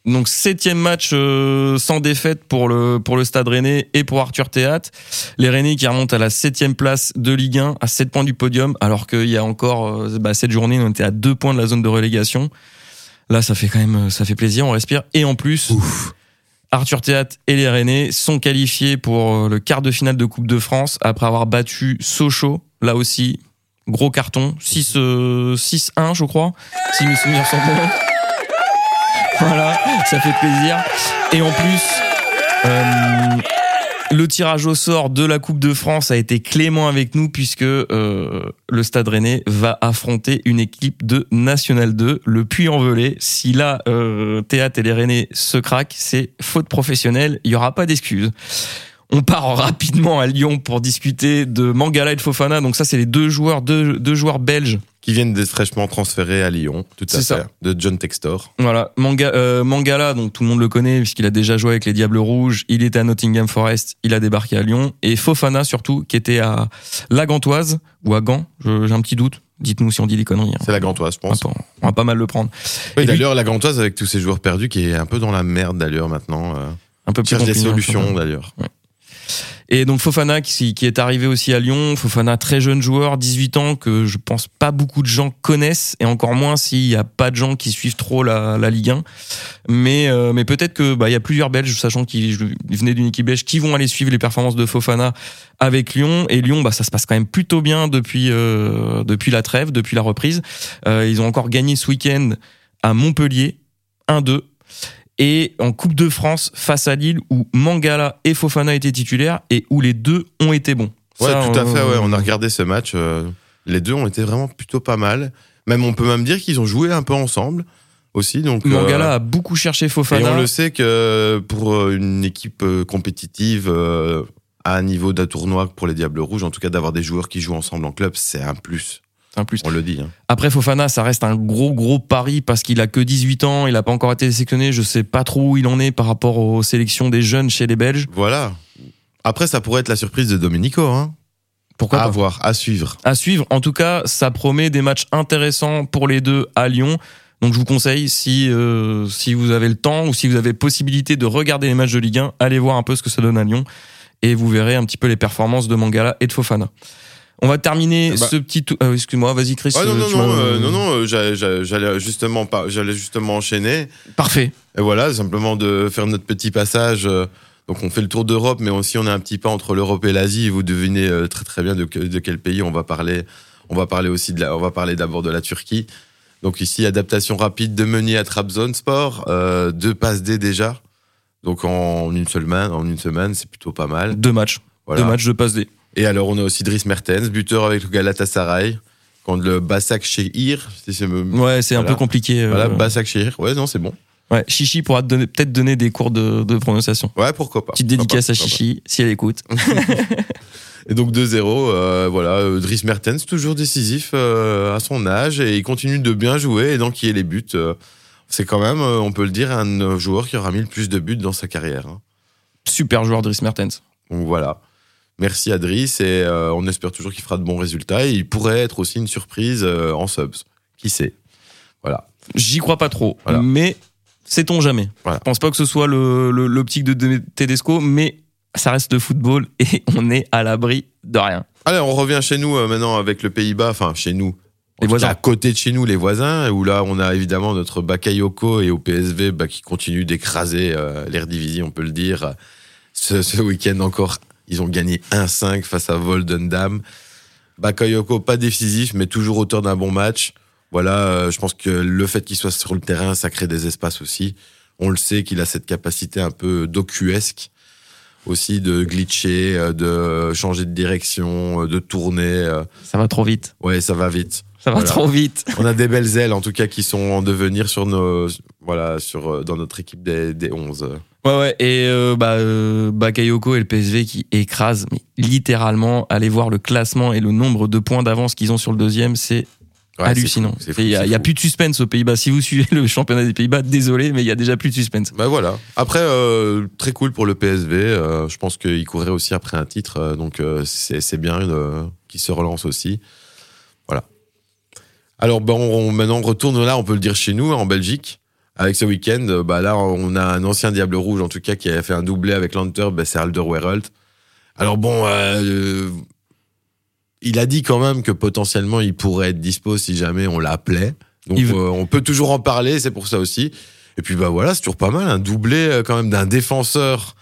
[0.06, 4.49] Donc septième match euh, sans défaite pour le pour le Stade Rennais et pour Arthur
[4.49, 4.91] Théâtre.
[5.39, 8.36] Les Rennais qui remontent à la septième place de Ligue 1 à 7 points du
[8.36, 11.56] podium, alors qu'il y a encore euh, bah, cette journée on était à 2 points
[11.56, 12.49] de la zone de relégation.
[13.32, 15.01] Là, ça fait quand même ça fait plaisir, on respire.
[15.15, 15.73] Et en plus,
[16.71, 20.45] Arthur Théâtre et les Rennais sont qualifiés pour euh, le quart de finale de Coupe
[20.45, 22.62] de France après avoir battu Sochaux.
[22.84, 23.39] Là aussi,
[23.88, 26.54] gros carton, 6 6-1 je crois,
[26.93, 28.05] si mes souvenirs sont bons.
[29.39, 29.78] Voilà,
[30.10, 30.78] ça fait plaisir.
[31.34, 31.82] Et en plus,
[32.65, 33.38] euh,
[34.12, 37.63] le tirage au sort de la Coupe de France a été clément avec nous puisque
[37.63, 43.17] euh, le Stade Rennais va affronter une équipe de National 2, le Puy-en-Velay.
[43.19, 47.76] Si là, euh, Théâtre et les Rennais se craquent, c'est faute professionnelle, il n'y aura
[47.76, 48.32] pas d'excuses.
[49.12, 52.62] On part rapidement à Lyon pour discuter de Mangala et de Fofana.
[52.62, 56.41] Donc ça, c'est les deux joueurs, deux, deux joueurs belges qui viennent d'être fraîchement transférés
[56.41, 57.46] à Lyon, tout à fait, ça.
[57.62, 58.56] de John Textor.
[58.58, 61.94] Voilà, euh, Mangala, donc tout le monde le connaît puisqu'il a déjà joué avec les
[61.94, 66.04] Diables Rouges, il était à Nottingham Forest, il a débarqué à Lyon, et Fofana surtout,
[66.06, 66.70] qui était à
[67.12, 70.56] La Gantoise, ou à Gand, j'ai un petit doute, dites-nous si on dit des conneries.
[70.56, 70.63] Hein.
[70.65, 71.39] C'est la Gantoise, je pense.
[71.46, 71.54] On
[71.86, 72.50] va, pas, mal le prendre.
[72.98, 75.44] Oui, d'ailleurs, la Gantoise avec tous ces joueurs perdus, qui est un peu dans la
[75.44, 76.56] merde d'ailleurs maintenant.
[76.56, 76.65] Euh,
[77.06, 78.56] un peu plus cherche des solutions d'ailleurs.
[79.69, 83.75] Et donc Fofana qui, est arrivé aussi à Lyon, Fofana très jeune joueur, 18 ans
[83.75, 87.32] que je pense pas beaucoup de gens connaissent et encore moins s'il y a pas
[87.32, 89.04] de gens qui suivent trop la, la Ligue 1.
[89.67, 92.38] Mais euh, mais peut-être que bah il y a plusieurs Belges sachant qu'ils
[92.69, 95.13] venaient d'une équipe belge qui vont aller suivre les performances de Fofana
[95.60, 99.32] avec Lyon et Lyon bah ça se passe quand même plutôt bien depuis euh, depuis
[99.32, 100.43] la trêve, depuis la reprise.
[100.88, 102.32] Euh, ils ont encore gagné ce week-end
[102.84, 103.58] à Montpellier
[104.10, 104.41] 1-2
[105.17, 109.65] et en Coupe de France face à Lille où Mangala et Fofana étaient titulaires et
[109.69, 110.91] où les deux ont été bons.
[111.21, 111.82] Ouais, tout à fait.
[111.82, 112.91] Ouais, on a regardé ce match.
[112.95, 113.30] Euh,
[113.65, 115.32] les deux ont été vraiment plutôt pas mal.
[115.67, 117.65] Même on peut même dire qu'ils ont joué un peu ensemble
[118.13, 118.41] aussi.
[118.41, 120.30] Donc Mangala euh, a beaucoup cherché Fofana.
[120.30, 123.73] Et on le sait que pour euh, une équipe compétitive
[124.63, 127.30] à un niveau d'un tournoi pour les Diables Rouges, en tout cas d'avoir des joueurs
[127.30, 129.01] qui jouent ensemble en club, c'est un plus
[129.43, 129.62] plus.
[129.65, 130.00] On le dit.
[130.02, 130.10] Hein.
[130.30, 133.76] Après Fofana, ça reste un gros gros pari parce qu'il a que 18 ans, il
[133.76, 134.71] a pas encore été sélectionné.
[134.71, 137.67] Je sais pas trop où il en est par rapport aux sélections des jeunes chez
[137.67, 138.06] les Belges.
[138.13, 138.54] Voilà.
[139.24, 140.84] Après, ça pourrait être la surprise de Domenico.
[140.84, 141.13] Hein.
[141.78, 142.95] Pourquoi à pas voir, à suivre.
[143.04, 143.45] à suivre.
[143.50, 146.98] En tout cas, ça promet des matchs intéressants pour les deux à Lyon.
[147.41, 150.54] Donc je vous conseille, si, euh, si vous avez le temps ou si vous avez
[150.54, 153.21] possibilité de regarder les matchs de Ligue 1, allez voir un peu ce que ça
[153.21, 153.65] donne à Lyon
[154.21, 156.69] et vous verrez un petit peu les performances de Mangala et de Fofana.
[157.41, 158.28] On va terminer Ah bah.
[158.32, 158.63] ce petit...
[158.63, 159.74] tou- euh, Excuse-moi, vas-y Chris.
[159.76, 161.06] Ah non euh, non non euh, non non, euh,
[161.63, 163.89] j'allais- justement pas, justement enchaîner.
[164.15, 164.52] Parfait.
[164.78, 167.06] Et voilà, simplement de faire notre petit passage.
[167.06, 167.26] euh,
[167.67, 170.06] Donc on fait le tour d'Europe, mais aussi on est un petit pas entre l'Europe
[170.06, 170.50] et l'Asie.
[170.50, 173.24] Vous devinez euh, très très bien de, que- de quel pays on va parler.
[173.69, 175.88] On va parler aussi de la, on va parler d'abord de la Turquie.
[176.43, 180.80] Donc ici adaptation rapide de Meunier à Trabzonspor, euh, deux passes D déjà.
[181.43, 184.15] Donc en une seule main, en une semaine, c'est plutôt pas mal.
[184.19, 184.60] Deux matchs.
[184.86, 185.02] Voilà.
[185.02, 185.67] Deux matchs de passe D.
[185.95, 188.77] Et alors on a aussi Dries Mertens, buteur avec le Galatasaray
[189.23, 190.69] contre le Basak Shehir.
[190.84, 192.43] Si c'est Ouais, c'est un peu compliqué.
[192.43, 193.39] euh, Voilà, Basak Shehir.
[193.39, 193.93] Ouais, non, c'est bon.
[194.31, 197.12] ouais, Chichi pourra peut-être donner des cours de, de prononciation.
[197.15, 197.71] Ouais, pourquoi pas.
[197.73, 198.36] Petite dédicace pas, à.
[198.36, 199.39] Chichi, si elle écoute.
[200.88, 205.58] Et donc 2-0, euh, voilà, euh, Dries Mertens toujours décisif euh, à son âge et
[205.58, 207.43] il continue de bien jouer et d'enquiller les buts.
[207.55, 207.73] euh,
[208.27, 210.99] c'est quand même, on peut le dire, un joueur qui aura mis le plus de
[210.99, 211.88] buts dans sa carrière.
[211.88, 212.01] hein.
[212.67, 213.81] Super joueur Dries Mertens.
[214.12, 214.62] Donc voilà.
[215.19, 218.06] Merci à Dries et euh, on espère toujours qu'il fera de bons résultats.
[218.06, 220.36] Et il pourrait être aussi une surprise euh, en subs.
[220.78, 221.13] Qui sait?
[221.82, 222.08] Voilà.
[222.36, 223.41] J'y crois pas trop, Voilà.
[223.41, 223.78] mais
[224.25, 224.89] sait-on jamais.
[225.04, 225.19] Voilà.
[225.19, 228.17] Je pense pas que ce soit le- le- l'optique de Tedesco, mais
[228.56, 231.45] ça reste le football et on est à l'abri de rien.
[231.65, 234.36] Allez, on revient chez nous euh, maintenant avec le Pays-Bas, enfin chez nous.
[234.82, 235.08] Les voisins.
[235.08, 238.69] À côté de chez nous, les voisins, où là, on a évidemment notre Bakayoko et
[238.71, 242.34] au PSV bah, qui continuent d'écraser euh, l'Eredivisie, on peut le dire.
[242.91, 246.81] Ce, ce week-end encore, ils ont gagné 1-5 face à Volendam.
[247.58, 250.34] Bakayoko, pas décisif, mais toujours auteur d'un bon match.
[250.71, 253.65] Voilà, euh, je pense que le fait qu'il soit sur le terrain, ça crée des
[253.67, 254.36] espaces aussi.
[254.79, 257.51] On le sait qu'il a cette capacité un peu docuesque
[258.25, 262.49] aussi de glitcher, euh, de changer de direction, euh, de tourner.
[262.84, 263.55] Ça va trop vite.
[263.62, 264.43] Ouais, ça va vite.
[264.60, 264.89] Ça va Voilà.
[264.89, 265.45] trop vite.
[265.60, 268.27] On a des belles ailes, en tout cas, qui sont en devenir sur nos,
[268.60, 270.97] voilà, sur, dans notre équipe des, des 11.
[271.26, 271.56] Ouais, ouais.
[271.60, 276.60] Et euh, bah, euh, Bakayoko et le PSV qui écrasent, mais littéralement, allez voir le
[276.60, 279.48] classement et le nombre de points d'avance qu'ils ont sur le deuxième, c'est
[279.98, 280.54] Ouais, hallucinant.
[280.78, 282.18] Il y, a- plus de suspense aux Pays-Bas.
[282.18, 284.76] Si vous suivez le championnat des Pays-Bas, désolé, mais il y a déjà plus de
[284.76, 285.14] suspense.
[285.14, 285.58] Bah voilà.
[285.78, 287.96] Après, euh, très cool pour le PSV.
[288.28, 291.40] je pense qu'il courait aussi après un titre, donc c'est bien
[292.10, 293.00] qu'il se relance aussi.
[293.88, 294.04] Voilà.
[295.18, 298.20] Alors, bon, on, maintenant, on retourne là, on peut le dire chez nous, en Belgique.
[298.58, 301.56] Avec ce week-end, euh, bah là, on a un ancien Diable Rouge, en tout cas,
[301.56, 303.86] qui a fait un doublé avec l'Hunter, bah, c'est Alderweireld.
[304.58, 305.89] Alors bon, euh,
[307.22, 310.94] il a dit quand même que potentiellement, il pourrait être dispo si jamais on l'appelait.
[311.28, 313.52] Donc, veut- euh, on peut toujours en parler, c'est pour ça aussi.
[313.98, 317.15] Et puis, bah voilà, c'est toujours pas mal, un doublé quand même d'un défenseur.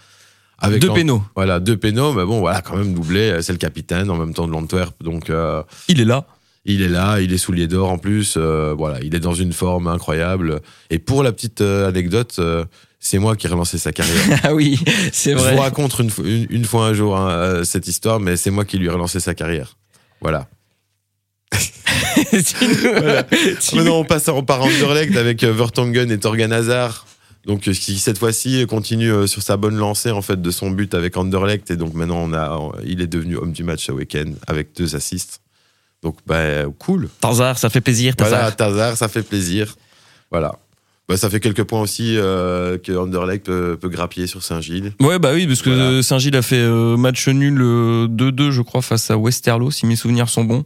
[0.58, 1.22] Avec Deux pénaux.
[1.34, 3.38] Voilà, deux pénaux, mais bon, voilà, quand même doublé.
[3.42, 4.94] C'est le capitaine en même temps de l'Antwerp.
[5.02, 6.26] Donc, euh, Il est là.
[6.64, 8.34] Il est là, il est soulier d'or en plus.
[8.36, 10.60] euh, voilà, il est dans une forme incroyable.
[10.90, 12.64] Et pour la petite euh, anecdote, euh,
[13.00, 14.16] c'est moi qui ai relancé sa carrière.
[14.42, 14.78] Ah oui,
[15.12, 15.54] c'est Je vrai.
[15.54, 18.78] vous raconte une, une, une fois un jour hein, cette histoire, mais c'est moi qui
[18.78, 19.76] lui ai relancé sa carrière.
[20.20, 20.48] Voilà.
[22.82, 23.26] Voilà.
[23.74, 27.06] Maintenant, on passe en part Anderlecht avec Vertonghen et Torgan Hazard.
[27.46, 31.16] Donc, qui cette fois-ci continue sur sa bonne lancée en fait de son but avec
[31.18, 31.70] Anderlecht.
[31.70, 34.96] Et donc maintenant, on a, il est devenu homme du match ce week-end avec deux
[34.96, 35.40] assists.
[36.04, 37.08] Donc, bah, cool.
[37.20, 38.14] Tarzar, ça fait plaisir.
[38.18, 39.74] Voilà, Tazar, ça fait plaisir.
[40.30, 40.54] Voilà.
[41.08, 44.92] Bah, ça fait quelques points aussi euh, que Anderlecht peut, peut grappiller sur Saint-Gilles.
[45.00, 45.84] Ouais, bah oui, parce que Voilà.
[45.84, 49.84] euh, Saint-Gilles a fait euh, match nul euh, 2-2, je crois, face à Westerlo, si
[49.86, 50.64] mes souvenirs sont bons,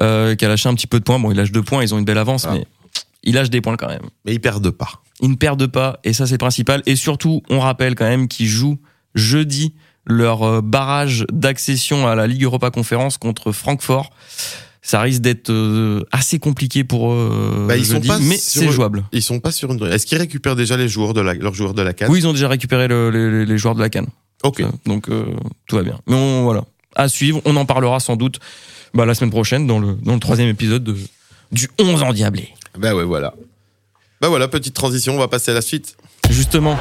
[0.00, 1.18] euh, qui a lâché un petit peu de points.
[1.18, 2.52] Bon, il lâche deux points, ils ont une belle avance, Ah.
[2.54, 2.66] mais
[3.22, 4.04] il lâche des points quand même.
[4.24, 5.02] Mais ils perdent pas.
[5.20, 6.82] Ils ne perdent pas, et ça c'est le principal.
[6.86, 8.78] Et surtout, on rappelle quand même qu'ils jouent
[9.14, 9.74] jeudi
[10.06, 14.10] leur barrage d'accession à la Ligue Europa Conférence contre Francfort.
[14.88, 18.70] Ça risque d'être euh, assez compliqué pour eux Bah, ils sont jeudi, pas mais c'est
[18.70, 19.02] jouable.
[19.10, 19.82] Ils sont pas sur une.
[19.86, 22.28] Est-ce qu'ils récupèrent déjà les joueurs de la, leurs joueurs de la CAN Oui, ils
[22.28, 24.06] ont déjà récupéré le- les, les joueurs de la Cannes.
[24.44, 24.60] Ok.
[24.60, 25.24] Euh, Donc euh,
[25.66, 25.98] tout va bien.
[26.06, 27.40] Mais on, voilà, à suivre.
[27.44, 28.38] On en parlera sans doute
[28.94, 30.96] bah, la semaine prochaine dans le, dans le troisième épisode de,
[31.50, 32.50] du 11 endiablé.
[32.78, 33.34] Bah ouais, voilà.
[34.20, 35.96] Bah voilà, petite transition, on va passer à la suite.
[36.30, 36.78] Justement.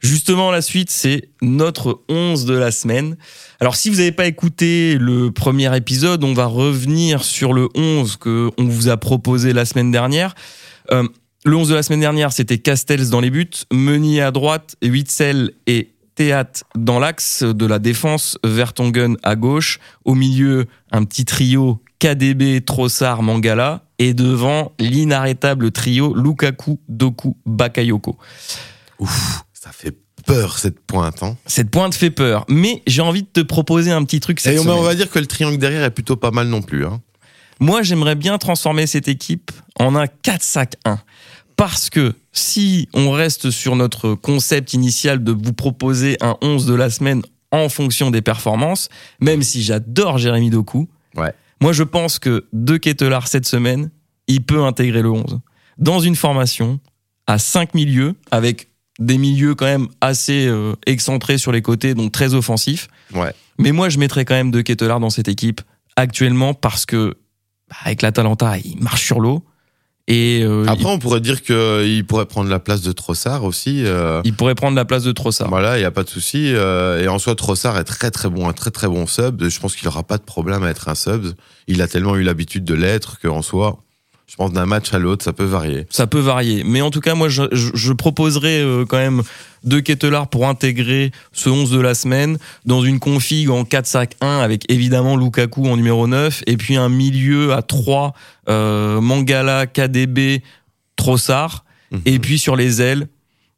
[0.00, 3.16] Justement, la suite, c'est notre 11 de la semaine.
[3.60, 8.16] Alors, si vous n'avez pas écouté le premier épisode, on va revenir sur le 11
[8.16, 10.34] que on vous a proposé la semaine dernière.
[10.90, 11.06] Euh,
[11.44, 15.52] le 11 de la semaine dernière, c'était Castells dans les buts, Meunier à droite, Witzel
[15.66, 21.82] et Théâtre dans l'axe de la défense, Vertonghen à gauche, au milieu, un petit trio
[21.98, 28.16] KDB, Trossard, Mangala, et devant, l'inarrêtable trio Lukaku, Doku, Bakayoko.
[28.98, 29.94] Ouf, ça fait
[30.24, 31.22] peur cette pointe.
[31.22, 31.36] Hein.
[31.44, 32.46] Cette pointe fait peur.
[32.48, 35.18] Mais j'ai envie de te proposer un petit truc cette Et on, va dire que
[35.18, 36.86] le triangle derrière est plutôt pas mal non plus.
[36.86, 37.02] Hein.
[37.58, 40.96] Moi, j'aimerais bien transformer cette équipe en un 4-5-1.
[41.56, 46.74] Parce que si on reste sur notre concept initial de vous proposer un 11 de
[46.74, 47.20] la semaine
[47.50, 48.88] en fonction des performances,
[49.20, 51.34] même si j'adore Jérémy Doku, Ouais.
[51.60, 53.90] moi je pense que De Ketelaar cette semaine,
[54.26, 55.40] il peut intégrer le 11.
[55.76, 56.80] Dans une formation
[57.26, 58.69] à 5 milieux, avec
[59.00, 62.88] des milieux quand même assez euh, excentrés sur les côtés, donc très offensifs.
[63.14, 63.32] Ouais.
[63.58, 65.62] Mais moi, je mettrais quand même De Ketelaar dans cette équipe
[65.96, 67.16] actuellement parce que
[67.68, 69.42] bah, avec l'Atalanta, il marche sur l'eau
[70.06, 73.84] et euh, Après, on pourrait dire qu'il pourrait prendre la place de Trossard aussi.
[73.84, 75.48] euh, il, pourrait prendre la place de Trossard.
[75.48, 76.48] Voilà, il n'y a pas de souci.
[76.48, 79.48] et en soi, Trossard est très très bon, un très très bon sub.
[79.48, 81.26] Je pense qu'il n'aura pas de problème à être un sub.
[81.68, 83.84] Il a tellement eu l'habitude de l'être qu'en soi,
[84.30, 85.86] je pense d'un match à l'autre, ça peut varier.
[85.90, 89.22] Ça peut varier, mais en tout cas, moi, je, je, je proposerais euh, quand même
[89.64, 94.06] De Ketelaar pour intégrer ce 11 de la semaine dans une config en 4-5-1
[94.40, 98.14] avec évidemment Lukaku en numéro 9 et puis un milieu à 3
[98.48, 100.42] euh, Mangala, KDB,
[100.96, 102.00] Trossard Mhm.
[102.06, 103.08] et puis sur les ailes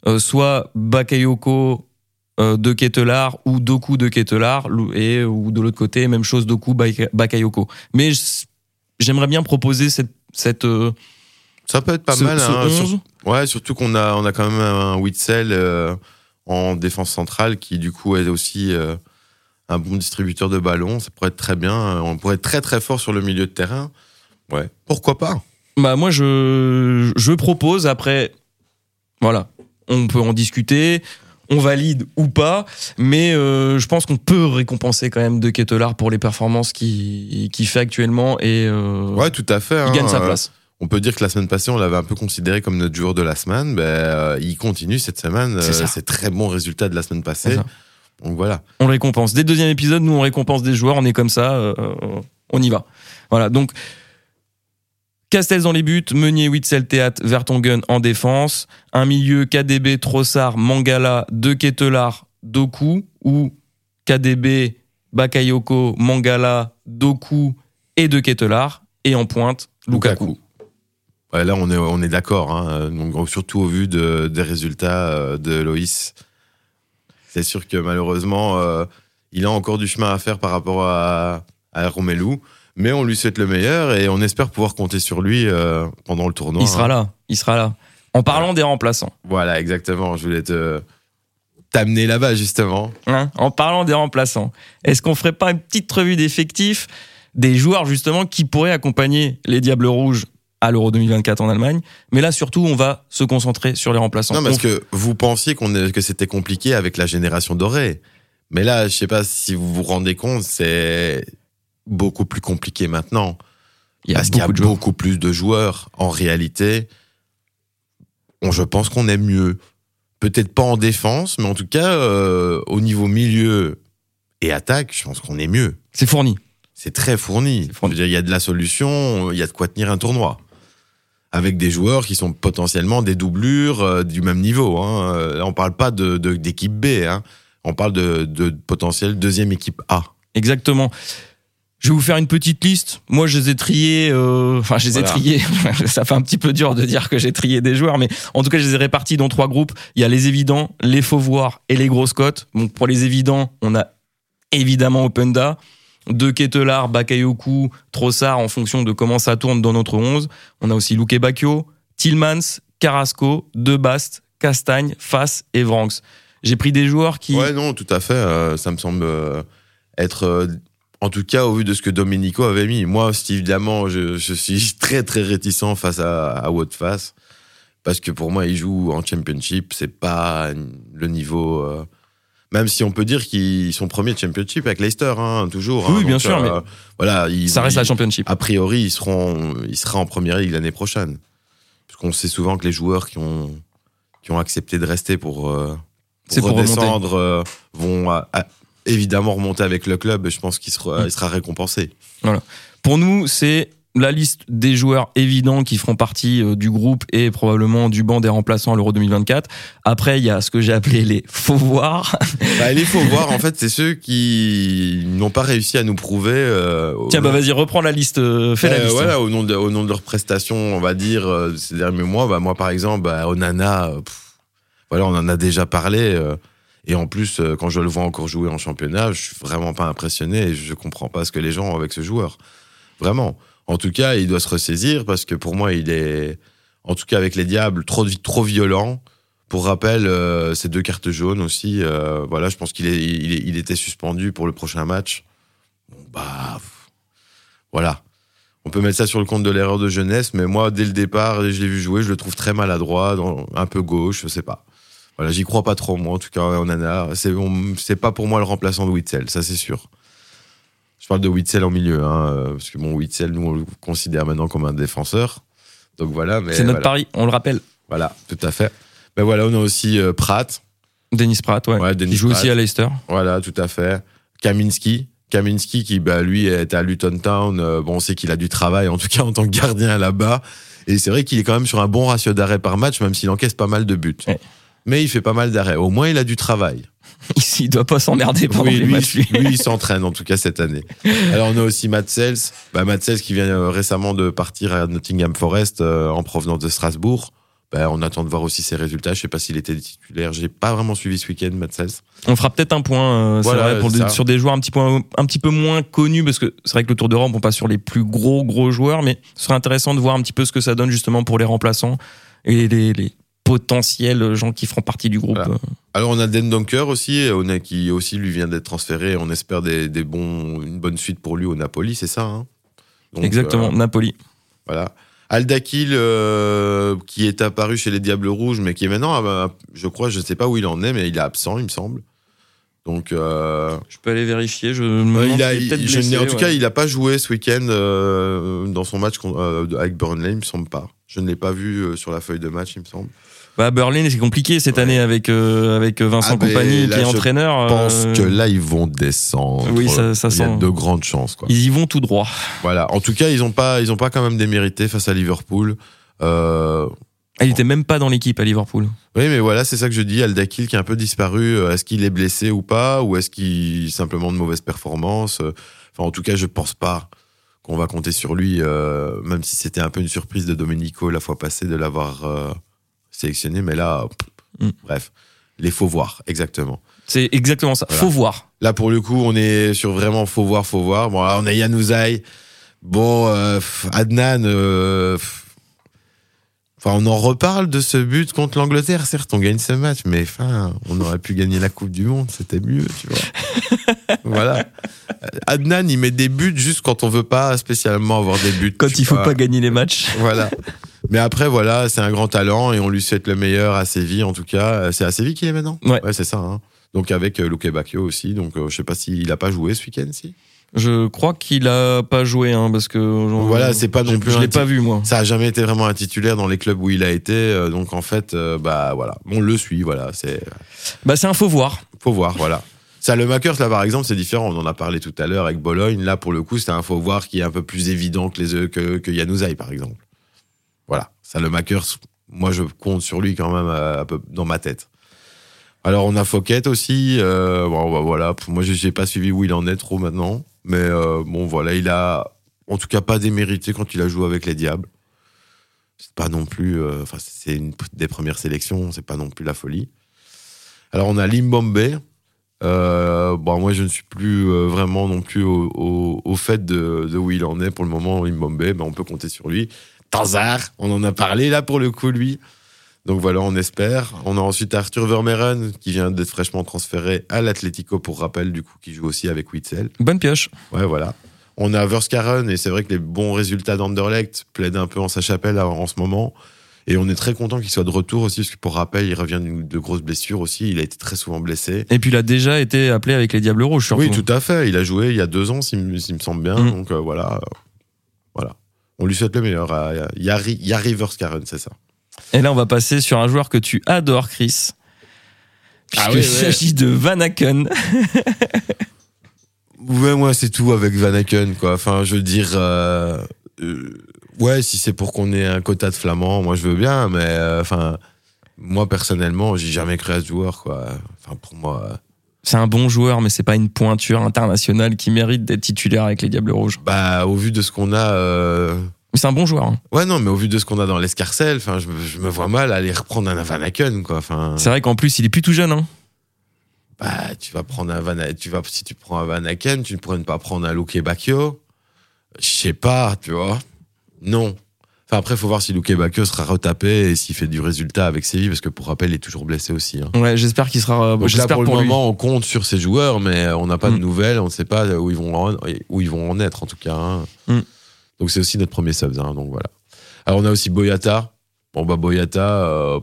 [0.06, 1.87] euh, soit Bakayoko
[2.38, 6.72] de Ketelaar ou Doku de Ketelaar Lou- et ou de l'autre côté même chose Doku
[6.74, 7.68] Baka- Bakayoko.
[7.94, 8.11] Mais
[8.98, 10.92] j'aimerais bien proposer cette cette euh,
[11.66, 12.38] Ça peut être pas ce- mal.
[12.40, 12.88] ce hein, 11.
[12.88, 12.98] sur-
[13.30, 15.94] ouais, surtout qu'on a, on a quand même un Witzel euh,
[16.46, 18.96] en défense centrale qui, du coup, est aussi euh,
[19.68, 20.98] un bon distributeur de ballons.
[21.00, 22.00] Ça pourrait être très bien.
[22.02, 23.90] On pourrait être très très fort sur le milieu de terrain.
[24.50, 25.42] Ouais, pourquoi pas?
[25.78, 28.32] Bah moi je je propose après
[29.22, 29.48] voilà
[29.88, 31.02] on peut en discuter
[31.52, 32.64] on valide ou pas
[32.98, 37.50] mais euh, je pense qu'on peut récompenser quand même De Ketelaar pour les performances qu'il
[37.66, 39.76] fait actuellement et euh, Ouais, tout à fait.
[39.76, 41.96] il hein, gagne sa euh, place On peut dire que la semaine passée, on l'avait
[41.96, 43.74] un peu considéré comme notre joueur de la semaine.
[43.74, 45.60] Ben, euh, il continue cette semaine.
[45.62, 47.56] C'est très bon résultat de la semaine passée.
[48.24, 48.62] Donc voilà.
[48.78, 51.30] on le récompense dès le deuxième épisode nous on récompense des joueurs on est comme
[51.30, 51.74] ça
[52.52, 52.84] on y va
[53.30, 53.72] voilà donc
[55.32, 61.26] Castells dans les buts, Meunier, Witzel, Théâtre, Vertonghen en défense, un milieu KDB, Trossard, Mangala,
[61.32, 63.50] De Ketelaar, Doku, ou
[64.04, 64.76] KDB,
[65.14, 67.54] Bakayoko, Mangala, Doku
[67.96, 70.38] et De Ketelaar, et en pointe, Lukaku.
[71.32, 72.54] Là, on est, d'accord.
[72.54, 72.90] Hein.
[73.26, 76.12] Surtout au vu de- des résultats euh, de Loïs.
[77.26, 78.84] C'est sûr que malheureusement, euh,
[79.32, 82.38] il a encore du chemin à faire par rapport à, à Romelu.
[82.76, 86.26] Mais on lui souhaite le meilleur et on espère pouvoir compter sur lui euh, pendant
[86.26, 86.62] le tournoi.
[86.62, 86.88] Il sera hein.
[86.88, 87.74] là, il sera là.
[88.14, 90.16] En parlant des remplaçants, Voilà, exactement.
[90.16, 90.80] Je voulais te
[91.70, 92.90] t'amener là-bas, justement.
[93.06, 94.52] hein, en parlant des remplaçants,
[94.85, 96.87] est-ce qu'on ferait pas une petite revue d'effectifs
[97.35, 100.26] des joueurs justement qui pourraient accompagner les Diables Rouges
[100.61, 101.80] à l'Euro 2024 en Allemagne?
[102.12, 104.35] Mais là surtout, on va se concentrer sur les remplaçants.
[104.35, 108.02] Non, parce On- que vous pensiez qu'on est- que c'était compliqué avec la génération dorée.
[108.50, 111.24] Mais là, je sais pas si vous vous rendez compte, c'est
[111.86, 113.36] beaucoup plus compliqué maintenant.
[114.04, 115.88] il y a parce qu'il y a beaucoup plus de joueurs.
[115.96, 116.88] En réalité,
[118.42, 119.58] on, je pense qu'on est mieux.
[120.20, 123.80] Peut-être pas en défense, mais en tout cas, euh, au niveau milieu
[124.40, 125.76] et attaque, je pense qu'on est mieux.
[125.92, 126.36] C'est fourni.
[126.74, 127.70] C'est très fourni.
[127.90, 130.38] Il y a de la solution, il y a de quoi tenir un tournoi.
[131.34, 134.78] Avec des joueurs qui sont potentiellement des doublures euh, du même niveau.
[134.78, 135.14] Hein.
[135.16, 136.86] Euh, Là, on parle pas de- d'équipe B.
[137.06, 137.22] Hein.
[137.64, 140.02] On parle de, de potentiel deuxième équipe A.
[140.34, 140.90] Exactement.
[141.82, 143.02] Je vais vous faire une petite liste.
[143.08, 144.08] Moi, je les ai triés.
[144.12, 145.40] euh, Enfin, je les ai triés.
[145.86, 148.42] Ça fait un petit peu dur de dire que j'ai trié des joueurs, mais en
[148.44, 149.72] tout cas, je les ai répartis dans trois groupes.
[149.96, 152.46] Il y a les évidents, les faux voir et les grosses cotes.
[152.54, 153.86] Donc, pour les évidents, on a
[154.52, 155.58] évidemment Openda,
[156.08, 160.28] De Ketelaar, Bakayoko, Trossard en fonction de comment ça tourne dans notre 11.
[160.60, 161.66] On a aussi Luke Bacchio,
[161.96, 165.94] Tillmans, Carrasco, Debast, Castagne, Fass et Vranks.
[166.44, 167.34] J'ai pris des joueurs qui.
[167.34, 168.14] Ouais, non, tout à fait.
[168.14, 169.42] euh, ça me semble euh,
[169.98, 170.48] être,
[171.02, 172.84] en tout cas, au vu de ce que Domenico avait mis.
[172.86, 176.50] Moi, Steve Diamant, je, je suis très, très réticent face à, à.
[177.84, 179.72] Parce que pour moi, il joue en championship.
[179.74, 180.52] C'est pas
[180.94, 181.62] le niveau.
[181.64, 181.84] euh,
[182.52, 185.88] même si on peut dire qu'ils sont premiers de championship avec Leicester, hein, toujours.
[185.88, 186.02] Oui, hein.
[186.02, 186.50] bien Donc, sûr, mais
[186.98, 188.28] Voilà, ils, ça reste la ils- championship.
[188.30, 191.18] a priori, ils seront, il sera en première ligue l'année prochaine.
[191.88, 193.58] Parce qu'on sait souvent que les joueurs qui ont,
[194.22, 195.76] qui ont accepté de rester pour, euh,
[196.36, 198.46] pour redescendre euh, vont euh, à-
[198.86, 201.04] évidemment remonter avec le club je pense qu'il sera, Mm.
[201.06, 201.90] il sera récompensé.
[202.82, 207.30] Pour nous, c'est la liste des joueurs évidents qui feront partie euh, du groupe et
[207.30, 209.50] probablement du banc des remplaçants à l'Euro 2024.
[209.84, 212.18] Après, il y a ce que j'ai appelé les faux voir.
[212.58, 216.32] Bah, il faut voir, en fait, c'est ceux qui n'ont pas réussi à nous prouver.
[216.34, 218.92] euh, Tiens, bah vas-y, reprends la liste, euh, fais la liste.
[218.92, 222.26] Voilà, au nom, de, au nom de leurs prestations, on va dire, ces derniers mois,
[222.26, 224.20] bah, moi, par exemple, bah, Onana, pff,
[224.90, 225.98] voilà, on en a déjà parlé.
[226.00, 226.36] euh,
[226.86, 229.72] Et en plus, euh, quand je le vois encore jouer en championnat, je suis vraiment
[229.72, 232.38] pas impressionné et je comprends pas ce que les gens ont avec ce joueur.
[232.98, 233.38] Vraiment.
[233.66, 236.38] En tout cas, il doit se ressaisir parce que pour moi, il est,
[236.84, 239.02] en tout cas avec les Diables, trop, trop violent.
[239.48, 241.82] Pour rappel, euh, ces deux cartes jaunes aussi.
[241.82, 245.24] euh, voilà, je pense qu'il est, il, était suspendu pour le prochain match.
[246.10, 246.58] Bah,
[247.70, 248.02] voilà.
[248.64, 250.92] On peut mettre ça sur le compte de l'erreur de jeunesse, mais moi, dès le
[250.92, 253.16] départ, je l'ai vu jouer, je le trouve très maladroit,
[253.54, 254.64] un peu gauche, je sais pas.
[255.22, 257.14] Voilà, j'y crois pas trop, moi, en tout cas, on en a.
[257.14, 259.88] C'est on- c'est pas pour moi le remplaçant de Witzel, ça c'est sûr.
[260.98, 263.64] Je parle de Witzel en milieu, hein, euh, parce que bon, Witzel, nous, on le
[263.80, 265.44] considère maintenant comme un défenseur.
[265.98, 266.54] Donc voilà, mais.
[266.54, 266.82] C'est notre voilà.
[266.82, 267.61] pari, on le rappelle.
[267.88, 268.72] Voilà, tout à fait.
[269.16, 270.61] Ben voilà, on a aussi euh, Pratt.
[271.12, 271.78] Denis Pratt, ouais.
[271.78, 272.40] Ouais, Dennis il joue Pratt.
[272.40, 272.88] aussi à Leicester.
[273.08, 274.02] Voilà, tout à fait.
[274.40, 275.06] Kaminski.
[275.30, 277.61] Kaminski qui, bah, lui, est à Luton Town.
[277.61, 279.98] Euh, bon, on sait qu'il a du travail, en tout cas en tant que gardien
[279.98, 280.42] là-bas.
[280.87, 283.14] Et c'est vrai qu'il est quand même sur un bon ratio d'arrêt par match, même
[283.14, 284.16] s'il encaisse pas mal de buts.
[284.26, 284.40] Ouais.
[284.86, 285.76] Mais il fait pas mal d'arrêts.
[285.76, 286.82] Au moins, il a du travail.
[287.60, 289.26] il doit pas s'emmerder pendant Oui, les lui, matchs, lui.
[289.32, 290.82] lui, il s'entraîne, en tout cas, cette année.
[291.32, 292.38] Alors, on a aussi Matt Sells.
[292.74, 296.58] Bah, Matt Sells qui vient euh, récemment de partir à Nottingham Forest euh, en provenance
[296.58, 297.30] de Strasbourg.
[297.70, 299.14] Bah, on attend de voir aussi ses résultats.
[299.14, 300.32] Je sais pas s'il était titulaire.
[300.32, 301.92] J'ai pas vraiment suivi ce week-end, Matt Sells.
[302.26, 302.98] On fera peut-être un point
[303.38, 304.08] euh, c'est Voilà, vrai, pour c'est des- ça.
[304.10, 306.84] sur des joueurs un petit, peu, un petit peu moins connus, parce que c'est vrai
[306.84, 309.54] que le Tour d'Europe, on passe sur les plus gros, gros joueurs, mais ce serait
[309.54, 311.96] intéressant de voir un petit peu ce que ça donne justement pour les remplaçants
[312.44, 313.12] et les, les
[313.52, 315.36] potentiels gens qui feront partie du groupe.
[315.36, 315.58] Voilà.
[315.94, 319.16] Alors on a Den Donker aussi, on a qui aussi lui vient d'être transféré.
[319.16, 322.22] On espère des, des bons, une bonne suite pour lui au Napoli, c'est ça.
[322.22, 322.46] Hein?
[323.12, 324.14] Donc, Exactement, euh, Napoli.
[324.66, 324.94] voilà.
[325.28, 329.88] Aldakil euh, qui est apparu chez les Diables Rouges, mais qui est maintenant, euh, je
[329.88, 332.02] crois, je sais pas où il en est, mais il est absent, il me semble.
[332.86, 334.72] Donc euh, Je peux aller vérifier.
[334.74, 336.40] Je me il a, il- je en tout ouais.
[336.40, 340.36] cas, il n'a pas joué ce week-end euh, dans son match euh, avec Burnley, il
[340.36, 340.88] me semble pas.
[341.06, 343.08] Je ne l'ai pas vu euh, sur la feuille de match, il me semble.
[343.58, 344.82] Bah, Berlin, c'est compliqué cette Ouais.
[344.82, 347.68] année avec, euh, avec Vincent Ah, Compagnie là, qui est entraîneur.
[347.68, 349.68] Je pense euh, que là, ils vont descendre.
[349.72, 351.36] oui, ça- ça il y a sent- de grandes chances.
[351.36, 351.48] Quoi.
[351.50, 352.26] Ils y vont tout droit.
[352.62, 352.90] Voilà.
[352.92, 355.76] En tout cas, ils n'ont pas, ils ont pas quand même démérité face à Liverpool.
[356.22, 356.88] Euh,
[357.40, 358.84] Ah, Il était même pas dans l'équipe à Liverpool.
[359.16, 360.22] oui, mais voilà, c'est ça que je dis.
[360.22, 361.58] Aldakil qui est un peu disparu.
[361.70, 365.40] Est-ce qu'il est blessé ou pas, ou est-ce qu'il simplement de mauvaise performance?
[365.40, 367.08] Enfin, en tout cas, je pense pas
[367.62, 368.60] qu'on va compter sur lui,
[369.24, 372.22] même si c'était un peu une surprise de Domenico la fois passée de l'avoir
[373.22, 373.62] sélectionné.
[373.62, 374.28] Mais là, pff,
[374.61, 374.70] Mm.
[374.85, 375.12] bref,
[375.58, 376.80] les faut voir exactement.
[377.06, 377.87] C'est exactement ça.
[377.88, 378.00] Voilà.
[378.02, 378.50] Faut voir.
[378.61, 381.08] Là, pour le coup, on est sur vraiment faut voir, faut voir.
[381.11, 382.22] Bon, là, on a Yanouzaï.
[382.82, 383.61] Bon, euh,
[383.92, 384.44] Adnan.
[384.44, 385.16] euh,
[386.85, 389.06] Enfin, on en reparle de ce but contre l'Angleterre.
[389.06, 392.28] Certes, on gagne ce match, mais enfin, on aurait pu gagner la Coupe du Monde.
[392.37, 394.16] C'était mieux, tu vois.
[394.24, 394.64] voilà.
[395.46, 398.74] Adnan, il met des buts juste quand on veut pas spécialement avoir des buts.
[398.76, 400.08] Quand il faut pas gagner les matchs.
[400.18, 400.50] Voilà.
[401.12, 404.25] Mais après, voilà, c'est un grand talent et on lui souhaite le meilleur à Séville,
[404.25, 404.90] en tout cas.
[404.92, 405.79] C'est à Séville qu'il est maintenant?
[405.85, 406.01] Ouais.
[406.12, 406.38] c'est ça.
[406.38, 406.61] hein.
[406.94, 408.35] Donc avec euh, Luque Bacchio aussi.
[408.35, 410.35] Donc euh, je sais pas s'il a pas joué ce week-end, si.
[410.75, 412.98] Je crois qu'il a pas joué, hein, parce que.
[412.98, 415.03] genre, Voilà, c'est pas non plus Je l'ai pas vu, moi.
[415.05, 417.33] Ça a jamais été vraiment un titulaire dans les clubs où il a été.
[417.35, 419.83] euh, donc en fait, euh, bah voilà, on le suit.
[419.83, 420.42] Voilà, c'est
[421.05, 421.79] Bah, c'est un faut voir.
[422.01, 422.35] faut voir.
[422.38, 422.62] Voilà.
[423.01, 424.48] Ça, le Makers, là, par exemple, c'est différent.
[424.51, 426.03] On en a parlé tout à l'heure avec Bologne.
[426.03, 428.40] Là, pour le coup, c'est un faut voir qui est un peu plus évident que
[428.42, 429.96] les que, que Yanouzaï, par exemple.
[431.32, 434.90] Ça, le Makers, moi, je compte sur lui quand même euh, dans ma tête.
[435.82, 437.16] Alors, on a Fouquet aussi.
[437.20, 438.36] euh, bon, bah, voilà.
[438.48, 440.44] Moi, j'ai- j'ai pas suivi où il en est trop maintenant.
[440.64, 442.32] Mais euh, bon, voilà, il a
[442.66, 444.90] en tout cas pas démérité quand il a joué avec les Diables.
[445.96, 446.84] C'est pas non plus.
[447.00, 448.92] Enfin, c'est une des premières sélections.
[448.92, 449.88] C'est pas non plus la folie.
[450.92, 451.98] Alors, on a Limbombe.
[452.60, 457.30] Bon, moi, je ne suis plus vraiment non plus au, au, fait de, de où
[457.30, 458.22] il en est pour le moment.
[458.22, 459.70] Limbombe, on peut compter sur lui.
[460.12, 462.38] Tanzar, on en a parlé là pour le coup, lui.
[463.07, 464.12] Donc voilà, on espère.
[464.27, 468.62] On a ensuite Arthur Vermeeren qui vient d'être fraîchement transféré à l'Atlético pour rappel, du
[468.62, 469.88] coup, qui joue aussi avec Witzel.
[469.98, 470.51] Bonne pioche.
[470.70, 471.15] Ouais, voilà.
[471.56, 475.08] On a Verskaren et c'est vrai que les bons résultats d'Anderlecht plaident un peu en
[475.08, 476.33] sa chapelle en ce moment.
[476.87, 479.15] Et on est très content qu'il soit de retour aussi, parce que pour rappel, il
[479.15, 480.69] revient de grosses blessures aussi.
[480.69, 481.87] Il a été très souvent blessé.
[481.90, 484.02] Et puis, il a déjà été appelé avec les Diables Rouges, surtout.
[484.02, 484.69] Oui, tout à fait.
[484.69, 486.58] Il a joué il y a deux ans, s'il me, s'il me semble bien.
[486.58, 486.71] Mm.
[486.71, 487.40] Donc euh, voilà.
[488.98, 489.72] On lui souhaite le meilleur.
[489.72, 491.70] à Yari, Yari Verskaren, c'est ça.
[492.32, 494.70] Et là, on va passer sur un joueur que tu adores, Chris.
[495.96, 496.22] Ah oui, ouais.
[496.22, 497.68] s'agit de Van Aken.
[499.88, 501.74] Ouais, moi, c'est tout avec Van Aken, quoi.
[501.74, 503.20] Enfin, je veux dire, euh,
[503.60, 504.04] euh,
[504.38, 507.24] ouais, si c'est pour qu'on ait un quota de flamands, moi, je veux bien, mais,
[507.26, 507.98] euh, enfin,
[508.58, 510.86] moi, personnellement, j'ai jamais cru à ce joueur, quoi.
[511.18, 511.96] Enfin, pour moi, euh,
[512.44, 516.22] C'est un bon joueur, mais c'est pas une pointure internationale qui mérite d'être titulaire avec
[516.22, 516.80] les Diables Rouges.
[516.84, 518.74] bah, au vu de ce qu'on a, euh,
[519.12, 519.64] Mais c'est un bon joueur.
[519.64, 519.78] hein.
[519.92, 522.18] ouais, non, mais au vu de ce qu'on a dans l'escarcelle, enfin, je, me- je
[522.18, 524.16] me vois mal aller reprendre un Van Aken, quoi.
[524.16, 525.70] Enfin, C'est vrai qu'en plus, il est plus tout jeune.
[525.72, 525.86] Hein.
[526.98, 529.94] bah, tu vas prendre un Van, tu vas, si tu prends un Van Aken, tu
[529.94, 531.60] ne pourrais pas prendre un Luke Bacchio.
[532.40, 533.58] Je sais pas, tu vois.
[534.20, 534.56] Non.
[535.13, 538.06] Enfin, après, il faut voir si Luke Bacchio sera retapé et s'il fait du résultat
[538.06, 540.00] avec Séville, parce que pour rappel, il est toujours blessé aussi.
[540.00, 540.19] Hein.
[540.19, 541.19] Ouais, j'espère qu'il sera.
[541.27, 541.88] J'espère pour, pour le lui.
[541.88, 544.00] moment, on compte sur ces joueurs, mais on n'a pas de Mm.
[544.00, 545.54] nouvelles, on ne sait pas où ils vont en,
[545.90, 546.94] où ils vont en être, en tout cas.
[546.94, 547.27] hein.
[547.46, 547.58] Mm.
[548.21, 549.67] Donc c'est aussi notre premier subs, hein, donc voilà.
[550.25, 551.35] Alors on a aussi Boyata.
[551.75, 553.00] Bon, bah Boyata, euh,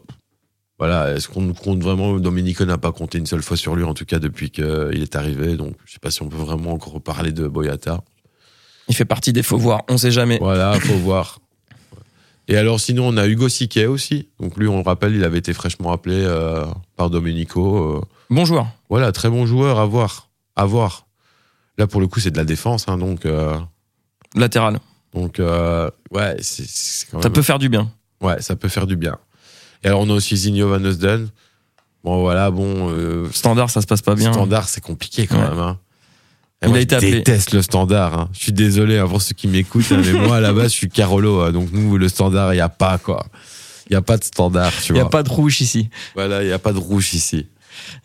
[0.80, 2.18] voilà, est-ce qu'on compte vraiment?
[2.18, 4.64] Domenico n'a pas compté une seule fois sur lui, en tout cas depuis qu'il
[5.00, 8.02] est arrivé, donc je sais pas si on peut vraiment encore parler de Boyata.
[8.88, 9.84] Il fait partie des faux voir.
[9.90, 10.40] On sait jamais.
[10.42, 11.38] Voilà, faut voir.
[12.52, 14.28] Et alors sinon, on a Hugo Siquet aussi.
[14.40, 16.66] Donc lui, on le rappelle, il avait été fraîchement appelé euh,
[16.98, 17.78] par Domenico.
[17.98, 18.68] euh, Bon joueur.
[18.90, 20.30] voilà, très bon joueur à voir.
[20.56, 21.06] À voir.
[21.78, 23.56] Là, pour le coup, c'est de la défense, hein, donc, euh,
[24.36, 24.80] Latéral.
[25.14, 27.90] donc euh, ouais, c'est Ça peut faire du bien.
[28.22, 29.18] ouais, ça peut faire du bien.
[29.84, 31.30] Et alors, on a aussi Zinho Van Eusden.
[32.04, 34.34] Bon, voilà, bon, Standard, ça se passe pas bien.
[34.34, 35.50] standard, c'est compliqué quand Ouais.
[35.50, 35.60] même.
[35.60, 35.78] Hein.
[36.62, 37.12] Et Il moi, a je été appelé.
[37.12, 38.14] déteste le standard.
[38.20, 38.30] hein.
[38.34, 40.78] Je suis désolé hein, pour ceux qui m'écoutent, hein, mais moi, à la base, je
[40.78, 41.40] suis Carolo.
[41.42, 43.26] hein, donc, nous, le standard, il n'y a pas, quoi.
[43.90, 45.08] Il n'y a pas de standard, tu Il n'y vois.
[45.08, 45.90] a pas de rouge ici.
[46.16, 47.48] Voilà, il n'y a pas de rouge ici.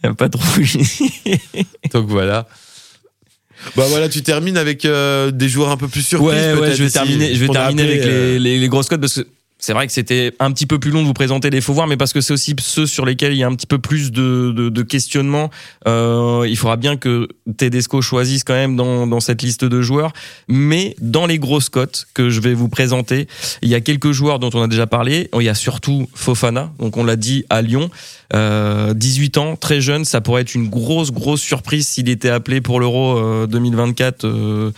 [0.02, 1.10] Il n'y a pas de rouge ici.
[1.92, 2.46] Donc voilà.
[3.76, 6.28] Bah voilà, tu termines avec euh, des joueurs un peu plus surprises.
[6.30, 9.00] Ouais, ouais, je vais terminer, je vais terminer avec euh, les, les, les grosses cotes
[9.00, 9.26] parce que
[9.64, 11.86] c'est vrai que c'était un petit peu plus long de vous présenter les faux voir,
[11.86, 14.12] mais parce que c'est aussi ceux sur lesquels il y a un petit peu plus
[14.12, 15.48] de, de, de questionnements.
[15.88, 20.12] Euh, il faudra bien que Tedesco choisisse quand même dans, dans cette liste de joueurs.
[20.48, 23.26] Mais dans les grosses cotes que je vais vous présenter,
[23.62, 25.30] il y a quelques joueurs dont on a déjà parlé.
[25.34, 27.88] Il y a surtout Fofana, donc on l'a dit à Lyon,
[28.34, 30.04] euh, 18 ans, très jeune.
[30.04, 34.26] Ça pourrait être une grosse, grosse surprise s'il était appelé pour l'Euro euh, 2024.
[34.26, 34.72] euh,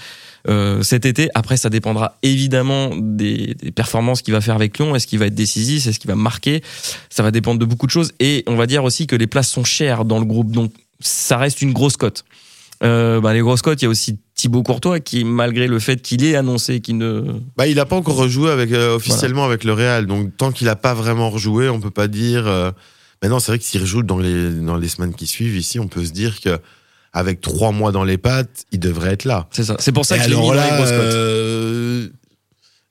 [0.49, 1.28] euh, cet été.
[1.34, 4.94] Après, ça dépendra évidemment des, des performances qu'il va faire avec Lyon.
[4.94, 5.86] Est-ce qu'il va être décisif?
[5.86, 6.62] Est-ce qu'il va marquer?
[7.11, 8.12] Ça va dépendre de beaucoup de choses.
[8.20, 11.36] Et on va dire aussi que les places sont chères dans le groupe, donc ça
[11.36, 12.24] reste une grosse cote.
[12.82, 16.03] Euh, bah, les grosses cotes, il y a aussi Thibaut Courtois qui, malgré le fait
[16.03, 17.22] qu'il ait annoncé qu'il ne
[17.57, 20.07] Bah, il n'a pas encore rejoué avec, euh, officiellement avec le Real.
[20.07, 22.47] Donc, tant qu'il n'a pas vraiment rejoué, on peut pas dire.
[22.47, 22.70] euh,
[23.22, 25.88] Maintenant, c'est vrai que s'il rejoue dans les, dans les semaines qui suivent ici, on
[25.88, 26.59] peut se dire que
[27.17, 29.47] avec trois mois dans les pattes, il devrait être là.
[29.51, 29.77] C'est ça.
[29.79, 32.09] C'est pour ça Et que je l'ai mis alors dans les là, euh,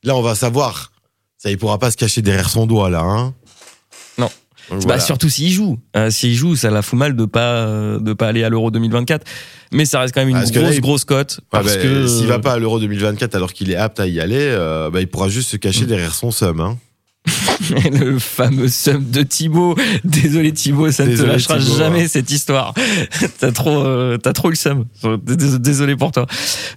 [0.03, 0.91] là, on va savoir.
[1.37, 3.01] Ça, il pourra pas se cacher derrière son doigt, là.
[3.01, 3.33] Hein
[4.17, 4.29] Non.
[4.87, 5.77] Bah, surtout s'il joue.
[5.95, 8.71] Euh, s'il joue, ça la fout mal de pas euh, de pas aller à l'Euro
[8.71, 9.23] 2024.
[9.71, 11.81] Mais ça reste quand même une Parce grosse là, il- grosse cote Ouais, parce bah,
[11.83, 14.89] que S'il va pas à l'Euro 2024 alors qu'il est apte à y aller, euh,
[14.89, 15.59] bah, il pourra juste se Mm.
[15.59, 16.61] cacher derrière son somme.
[16.61, 16.77] Hein.
[17.91, 19.75] le fameux sum de Thibaut.
[20.03, 22.07] Désolé Thibaut, ça ne te lâchera Thibaut, jamais hein.
[22.09, 22.73] cette histoire.
[23.39, 24.85] t'as trop, euh, t'as trop le sum.
[25.23, 26.25] Dés- Désolé pour toi.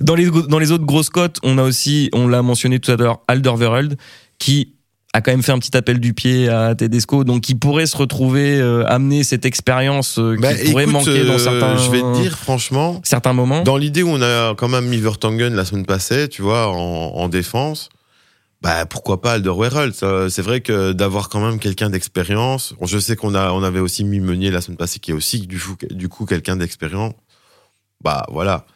[0.01, 2.97] Dans les dans les autres grosses cotes, on a aussi, on l'a mentionné tout à
[2.97, 3.97] l'heure, Alderweireld
[4.39, 4.75] qui
[5.15, 7.97] a quand même fait un petit appel du pied à Tedesco, donc qui pourrait se
[7.97, 11.77] retrouver euh, amener cette expérience euh, qui Bah, pourrait écoute, manquer dans euh, certains.
[11.79, 13.63] Je vais te dire, franchement, certains moments.
[13.63, 16.75] dans l'idée où on a quand même mis Vertonghen la semaine passée, tu vois, en,
[17.17, 17.89] en défense,
[18.61, 22.75] bah pourquoi pas Alderweireld ça, C'est vrai que d'avoir quand même quelqu'un d'expérience.
[22.83, 25.47] Je sais qu'on a, on avait aussi mis Meunier la semaine passée, qui est aussi
[25.47, 27.15] du, coup- du coup quelqu'un d'expérience.
[28.01, 28.67] Bah voilà,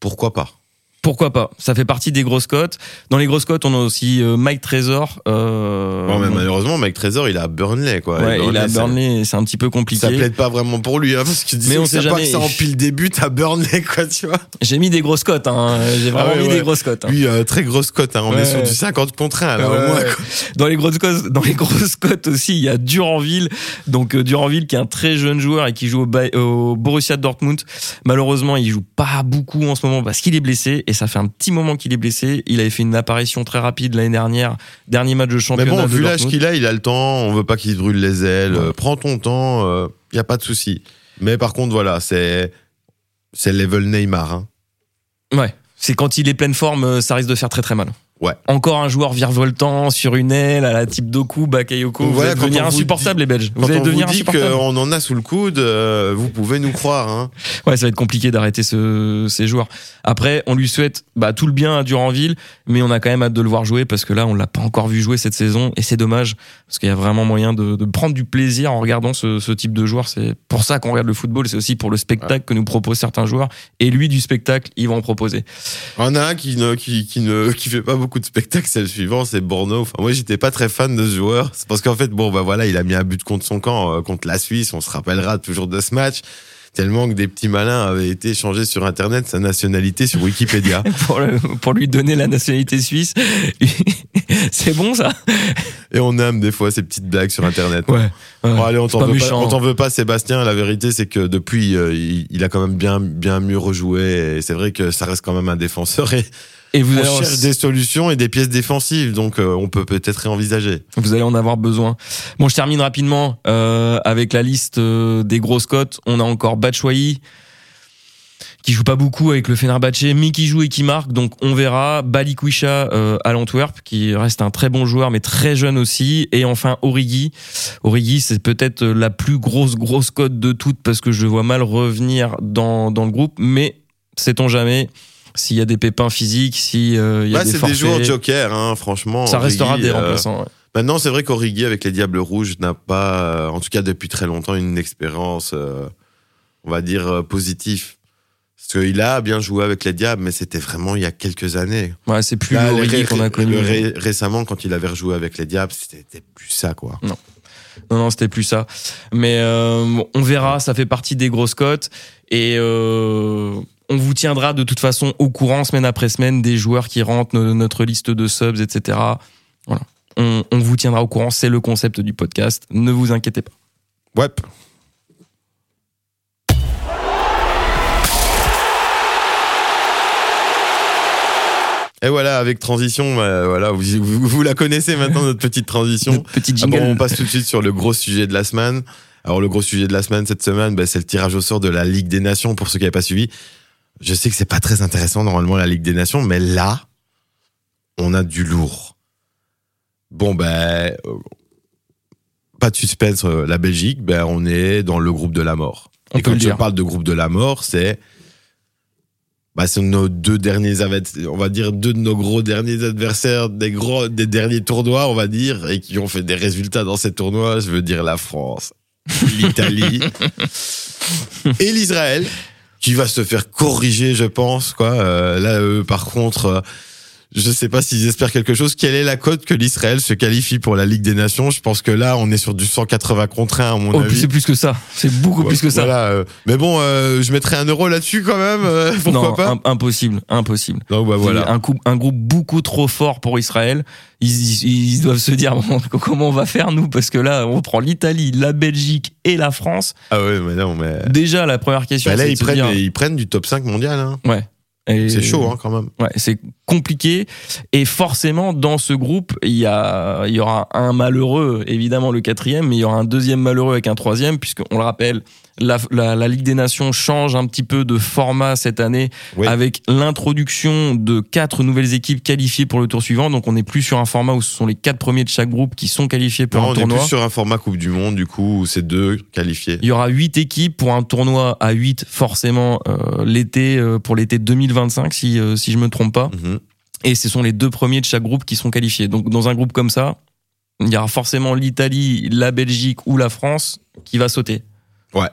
[0.00, 0.59] pourquoi pas?
[1.02, 1.50] Pourquoi pas?
[1.58, 2.76] Ça fait partie des grosses cotes.
[3.08, 5.20] Dans les grosses cotes, on a aussi euh, Mike Trésor.
[5.28, 8.20] Euh, Bon, mais bon, malheureusement, Mike Trésor, il est à Burnley, quoi.
[8.20, 10.00] ouais, Et il est à Burnley, c'est un petit peu compliqué.
[10.02, 12.38] Ça plaide pas vraiment pour lui, hein, parce que Mais on sait pas que ça
[12.38, 14.36] empile des buts à Burnley, quoi, tu vois.
[14.60, 15.78] J'ai mis des grosses cotes, hein.
[16.02, 16.54] j'ai vraiment Ah ouais, mis ouais.
[16.56, 17.04] des grosses cotes.
[17.04, 17.08] hein.
[17.10, 18.22] Lui, euh, très grosse cote, hein.
[18.24, 20.04] on est sur du 50 contre 1, là, Ouais, au moins, ouais.
[20.04, 20.24] quoi.
[20.56, 23.48] Dans les grosses cotes, dans les grosses cotes aussi, il y a Duranville.
[23.86, 27.16] Donc euh, Duranville qui est un très jeune joueur et qui joue au, au Borussia
[27.16, 27.60] Dortmund.
[28.04, 31.18] Malheureusement, il joue pas beaucoup en ce moment parce qu'il est blessé et ça fait
[31.18, 32.42] un petit moment qu'il est blessé.
[32.46, 34.56] Il avait fait une apparition très rapide l'année dernière,
[34.88, 36.92] dernier match de Mais championnat bon, de vu l'âge qu'il a, il a le temps,
[37.22, 38.52] on veut pas qu'il se brûle les ailes.
[38.52, 38.58] Ouais.
[38.58, 40.82] euh, Prends ton temps, il y a pas de souci.
[41.20, 42.52] Mais par contre, voilà, c'est
[43.32, 44.32] c'est level Neymar.
[44.32, 44.48] Hein.
[45.32, 47.88] Ouais, c'est quand il est pleine forme, euh, ça risque de faire très très mal.
[48.20, 48.34] Ouais.
[48.48, 52.04] Encore un joueur virevoltant sur une aile à la type Doku, Bakayoko.
[52.04, 53.50] Vous voilà, allez quand devenir insupportable les Belges.
[53.54, 56.28] Quand Vous allez on devenir vous dit qu'on en a sous le coude, euh, vous
[56.28, 57.08] pouvez nous croire.
[57.08, 57.30] Hein.
[57.66, 59.68] Ouais, ça va être compliqué d'arrêter ce, ces joueurs.
[60.04, 63.22] Après, on lui souhaite bah, tout le bien à Duranville, mais on a quand même
[63.22, 65.34] hâte de le voir jouer parce que là, on l'a pas encore vu jouer cette
[65.34, 68.72] saison et c'est dommage parce qu'il y a vraiment moyen de, de prendre du plaisir
[68.72, 70.08] en regardant ce, ce type de joueur.
[70.08, 72.98] C'est pour ça qu'on regarde le football, c'est aussi pour le spectacle que nous proposent
[72.98, 73.48] certains joueurs
[73.78, 75.46] et lui du spectacle, il va en proposer.
[75.96, 78.80] On a un qui ne, qui, qui ne qui fait pas beaucoup de spectacles, c'est
[78.80, 79.80] le suivant, c'est Borno.
[79.82, 81.50] Enfin, moi, j'étais pas très fan de ce joueur.
[81.54, 83.94] C'est parce qu'en fait, bon, bah voilà, il a mis un but contre son camp,
[83.96, 84.72] euh, contre la Suisse.
[84.74, 86.20] On se rappellera toujours de ce match.
[86.72, 90.82] tellement que des petits malins avaient été changés sur Internet sa nationalité sur Wikipédia.
[91.06, 93.12] pour, le- pour lui donner la nationalité suisse.
[94.52, 95.12] c'est bon ça?
[95.92, 97.86] Et on aime des fois ces petites blagues sur Internet.
[97.88, 98.08] Ouais.
[98.44, 100.44] Bon, allez, on t'en pas veut, pas- veut Sébastien.
[100.44, 104.36] La vérité, c'est que depuis, euh, il, il a quand même bien, bien mieux rejoué.
[104.38, 106.14] Et c'est vrai que ça reste quand même un défenseur.
[106.14, 106.24] Et
[106.72, 109.12] Et vous on allez, cherche des solutions et des pièces défensives.
[109.12, 110.82] Donc, euh, on peut peut-être réenvisager.
[110.96, 111.96] vous allez en avoir besoin.
[112.38, 116.00] Bon, je termine rapidement euh, avec la liste euh, des grosses cotes.
[116.06, 117.20] On a encore Batshuayi
[118.62, 121.12] qui joue pas beaucoup avec le Fenerbahçe, mais qui joue et qui marque.
[121.12, 122.02] Donc on verra.
[122.02, 126.28] Balikwisha euh, à l'Antwerp, qui reste un très bon joueur, mais très jeune aussi.
[126.32, 127.32] Et enfin Origi.
[127.82, 131.62] Origi, c'est peut-être la plus grosse grosse cote de toutes parce que je vois mal
[131.62, 133.34] revenir dans dans le groupe.
[133.38, 133.76] Mais
[134.16, 134.88] sait-on jamais
[135.34, 137.74] s'il y a des pépins physiques, si euh, il y a Bah, des c'est des
[137.74, 139.26] joueurs joker, hein, franchement.
[139.26, 140.40] ça restera des euh, remplaçants.
[140.40, 140.46] ouais.
[140.74, 144.08] Maintenant, c'est vrai qu'Origi avec les Diables Rouges n'a pas, euh, en tout cas depuis
[144.08, 145.88] très longtemps, une expérience, euh,
[146.64, 147.94] on va dire, positive.
[148.56, 151.56] Parce qu'il a bien joué avec les Diables, mais c'était vraiment il y a quelques
[151.56, 151.94] années.
[152.06, 153.56] Ouais, c'est plus Origi qu'on a connu.
[153.58, 157.00] ré- récemment, quand il avait rejoué avec les Diables, c'était plus ça, quoi.
[157.02, 157.16] Non,
[157.90, 158.66] non, c'était plus ça.
[159.12, 161.88] Mais euh, on verra, ça fait partie des grosses cotes.
[162.30, 163.58] Et euh,
[163.90, 167.34] on vous tiendra de toute façon au courant, semaine après semaine, des joueurs qui rentrent,
[167.34, 168.96] no- notre liste de subs, etc.
[169.66, 169.82] Voilà.
[170.16, 172.64] On, on vous tiendra au courant, c'est le concept du podcast.
[172.70, 173.52] Ne vous inquiétez pas.
[174.16, 174.28] Ouais.
[182.02, 186.12] Et voilà, avec transition, bah, voilà, vous, vous, vous la connaissez maintenant, notre petite transition.
[186.12, 188.42] Notre petit Ah bon, on passe tout de suite sur le gros sujet de la
[188.42, 188.82] semaine.
[189.22, 191.60] Alors, le gros sujet de la semaine cette semaine, bah, c'est le tirage au sort
[191.60, 193.28] de la Ligue des Nations pour ceux qui n'avaient pas suivi.
[194.00, 196.86] Je sais que c'est pas très intéressant normalement la Ligue des Nations, mais là,
[197.98, 198.96] on a du lourd.
[200.10, 201.18] Bon, ben, euh,
[202.58, 205.90] pas de suspense, euh, la Belgique, ben, on est dans le groupe de la mort.
[206.12, 206.56] On Et peut quand je dire.
[206.56, 208.00] parle de groupe de la mort, c'est
[209.54, 210.80] bah, c'est nos deux derniers
[211.28, 215.14] on va dire deux de nos gros derniers adversaires des gros des derniers tournois, on
[215.14, 217.60] va dire, et qui ont fait des résultats dans ces tournois.
[217.60, 218.72] Je veux dire la France,
[219.36, 220.00] l'Italie
[221.60, 222.24] et l'Israël,
[222.80, 224.72] qui va se faire corriger, je pense.
[224.72, 224.92] Quoi.
[224.92, 226.60] Euh, là, par contre, euh,
[227.34, 228.74] je sais pas s'ils espèrent quelque chose.
[228.74, 231.50] Quelle est la cote que l'Israël se qualifie pour la Ligue des Nations?
[231.50, 234.18] Je pense que là, on est sur du 180 contre 1, à mon Oh, avis.
[234.18, 234.74] c'est plus que ça.
[234.94, 235.84] C'est beaucoup plus que ça.
[235.84, 238.62] Voilà, euh, mais bon, euh, je mettrais un euro là-dessus quand même.
[238.64, 239.48] euh, pourquoi non, pas?
[239.50, 240.80] im- impossible, impossible.
[240.90, 241.50] Donc bah voilà.
[241.50, 243.84] Un, coup, un groupe beaucoup trop fort pour Israël.
[244.22, 246.88] Ils, ils- ils doivent se dire bon, comment on va faire nous?
[246.88, 249.94] Parce que là on prend l'Italie, la Belgique et la France.
[250.10, 252.92] Ah ouais, mais non, mais Déjà la première question Bah là ils prennent, dire- ils
[252.92, 253.98] prennent du top 5 mondial.
[253.98, 254.18] Hein.
[254.26, 254.44] ouais.
[254.88, 255.88] C'est chaud hein, quand même.
[256.00, 256.40] Ouais, c'est
[256.70, 257.26] compliqué
[257.72, 262.20] et forcément dans ce groupe il y a il y aura un malheureux évidemment le
[262.20, 265.22] quatrième mais il y aura un deuxième malheureux avec un troisième puisque on le rappelle
[265.58, 269.46] la, la, la Ligue des Nations change un petit peu de format cette année Oui.
[269.48, 273.82] avec l'introduction de quatre nouvelles équipes qualifiées pour le tour suivant donc on n'est plus
[273.82, 276.46] sur un format où ce sont les quatre premiers de chaque groupe qui sont qualifiés
[276.46, 278.60] pour Non, un on est tournoi plus sur un format Coupe du Monde du coup
[278.60, 279.78] où c'est deux qualifiés.
[279.82, 284.14] il y aura huit équipes pour un tournoi à 8 forcément euh, l'été euh, pour
[284.14, 286.59] l'été 2025 si euh, si je me trompe pas Mhm.
[287.04, 289.08] Et ce sont les deux premiers de chaque groupe qui sont qualifiés.
[289.08, 290.18] Donc dans un groupe comme ça,
[290.80, 294.62] il y aura forcément l'Italie, la Belgique ou la France qui va sauter.
[295.14, 295.28] Ouais.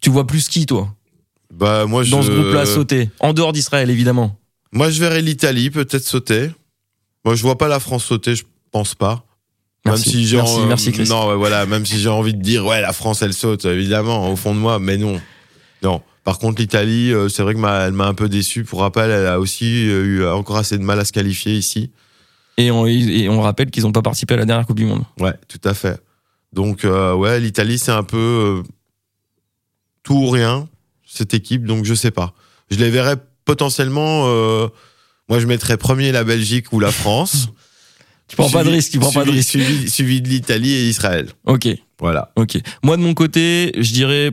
[0.00, 0.94] Tu vois plus qui toi?
[1.52, 4.36] Bah moi je dans ce groupe-là sauter En dehors d'Israël évidemment.
[4.72, 6.50] Moi je verrais l'Italie peut-être sauter.
[7.24, 9.24] Moi je vois pas la France sauter, je pense pas.
[9.84, 10.08] Merci.
[10.08, 11.08] Même si j'ai merci, en- merci Chris.
[11.08, 14.30] Non, ouais, voilà, même si j'ai envie de dire ouais, la France elle saute évidemment
[14.30, 15.20] au fond de moi, mais non.
[15.82, 16.02] Non.
[16.24, 18.64] Par contre l'Italie, euh, c'est vrai que m'a- elle m'a un peu déçu.
[18.64, 21.90] Pour rappel, elle a aussi euh, eu encore assez de mal à se qualifier ici.
[22.58, 25.02] Et, on, et on rappelle qu'ils n'ont pas participé à la dernière Coupe du Monde.
[25.18, 26.00] Ouais, tout à fait.
[26.52, 28.62] Donc euh, ouais, l'Italie c'est un peu euh,
[30.02, 30.68] tout ou rien
[31.06, 32.34] cette équipe, donc je sais pas.
[32.70, 34.24] Je les verrais potentiellement.
[34.28, 34.68] euh,
[35.28, 37.48] moi, je mettrais premier la Belgique ou la France.
[38.28, 39.50] Tu prends pas de risque, tu prends pas de risque.
[39.50, 41.28] Suivi, suivi de l'Italie et Israël.
[41.44, 41.68] Ok,
[41.98, 42.32] Voilà.
[42.36, 42.56] ok.
[42.82, 44.32] Moi de mon côté, je dirais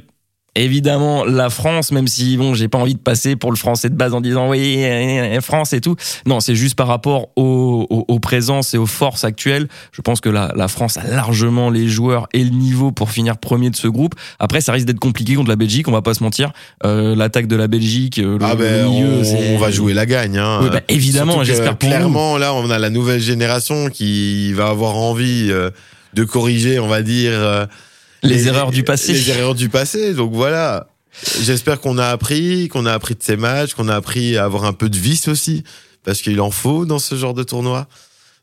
[0.64, 3.96] évidemment la France, même si bon, j'ai pas envie de passer pour le français de
[3.96, 5.96] base en disant oui euh, France et tout.
[6.26, 9.68] Non, c'est juste par rapport aux, aux, aux présences et aux forces actuelles.
[9.92, 13.38] Je pense que la, la France a largement les joueurs et le niveau pour finir
[13.38, 14.16] premier de ce groupe.
[14.40, 16.52] Après, ça risque d'être compliqué contre la Belgique, on va pas se mentir.
[16.86, 19.22] Euh, L'attaque de la Belgique, euh, le, Ah ben, milieu,
[19.54, 20.38] on, va jouer la gagne.
[20.38, 20.60] Hein.
[20.64, 24.96] Oui, bah, évidemment, j'espère pour Clairement, là, on a la nouvelle génération qui va avoir
[24.96, 25.70] envie euh,
[26.14, 27.68] de corriger, on va dire,
[28.24, 29.14] les, erreurs du passé.
[29.14, 30.14] Les erreurs du passé.
[30.14, 30.88] Donc voilà.
[31.42, 34.66] J'espère qu'on a appris, qu'on a appris de ces matchs, qu'on a appris à avoir
[34.66, 35.64] un peu de vice aussi,
[36.04, 37.88] parce qu'il en faut dans ce genre de tournoi.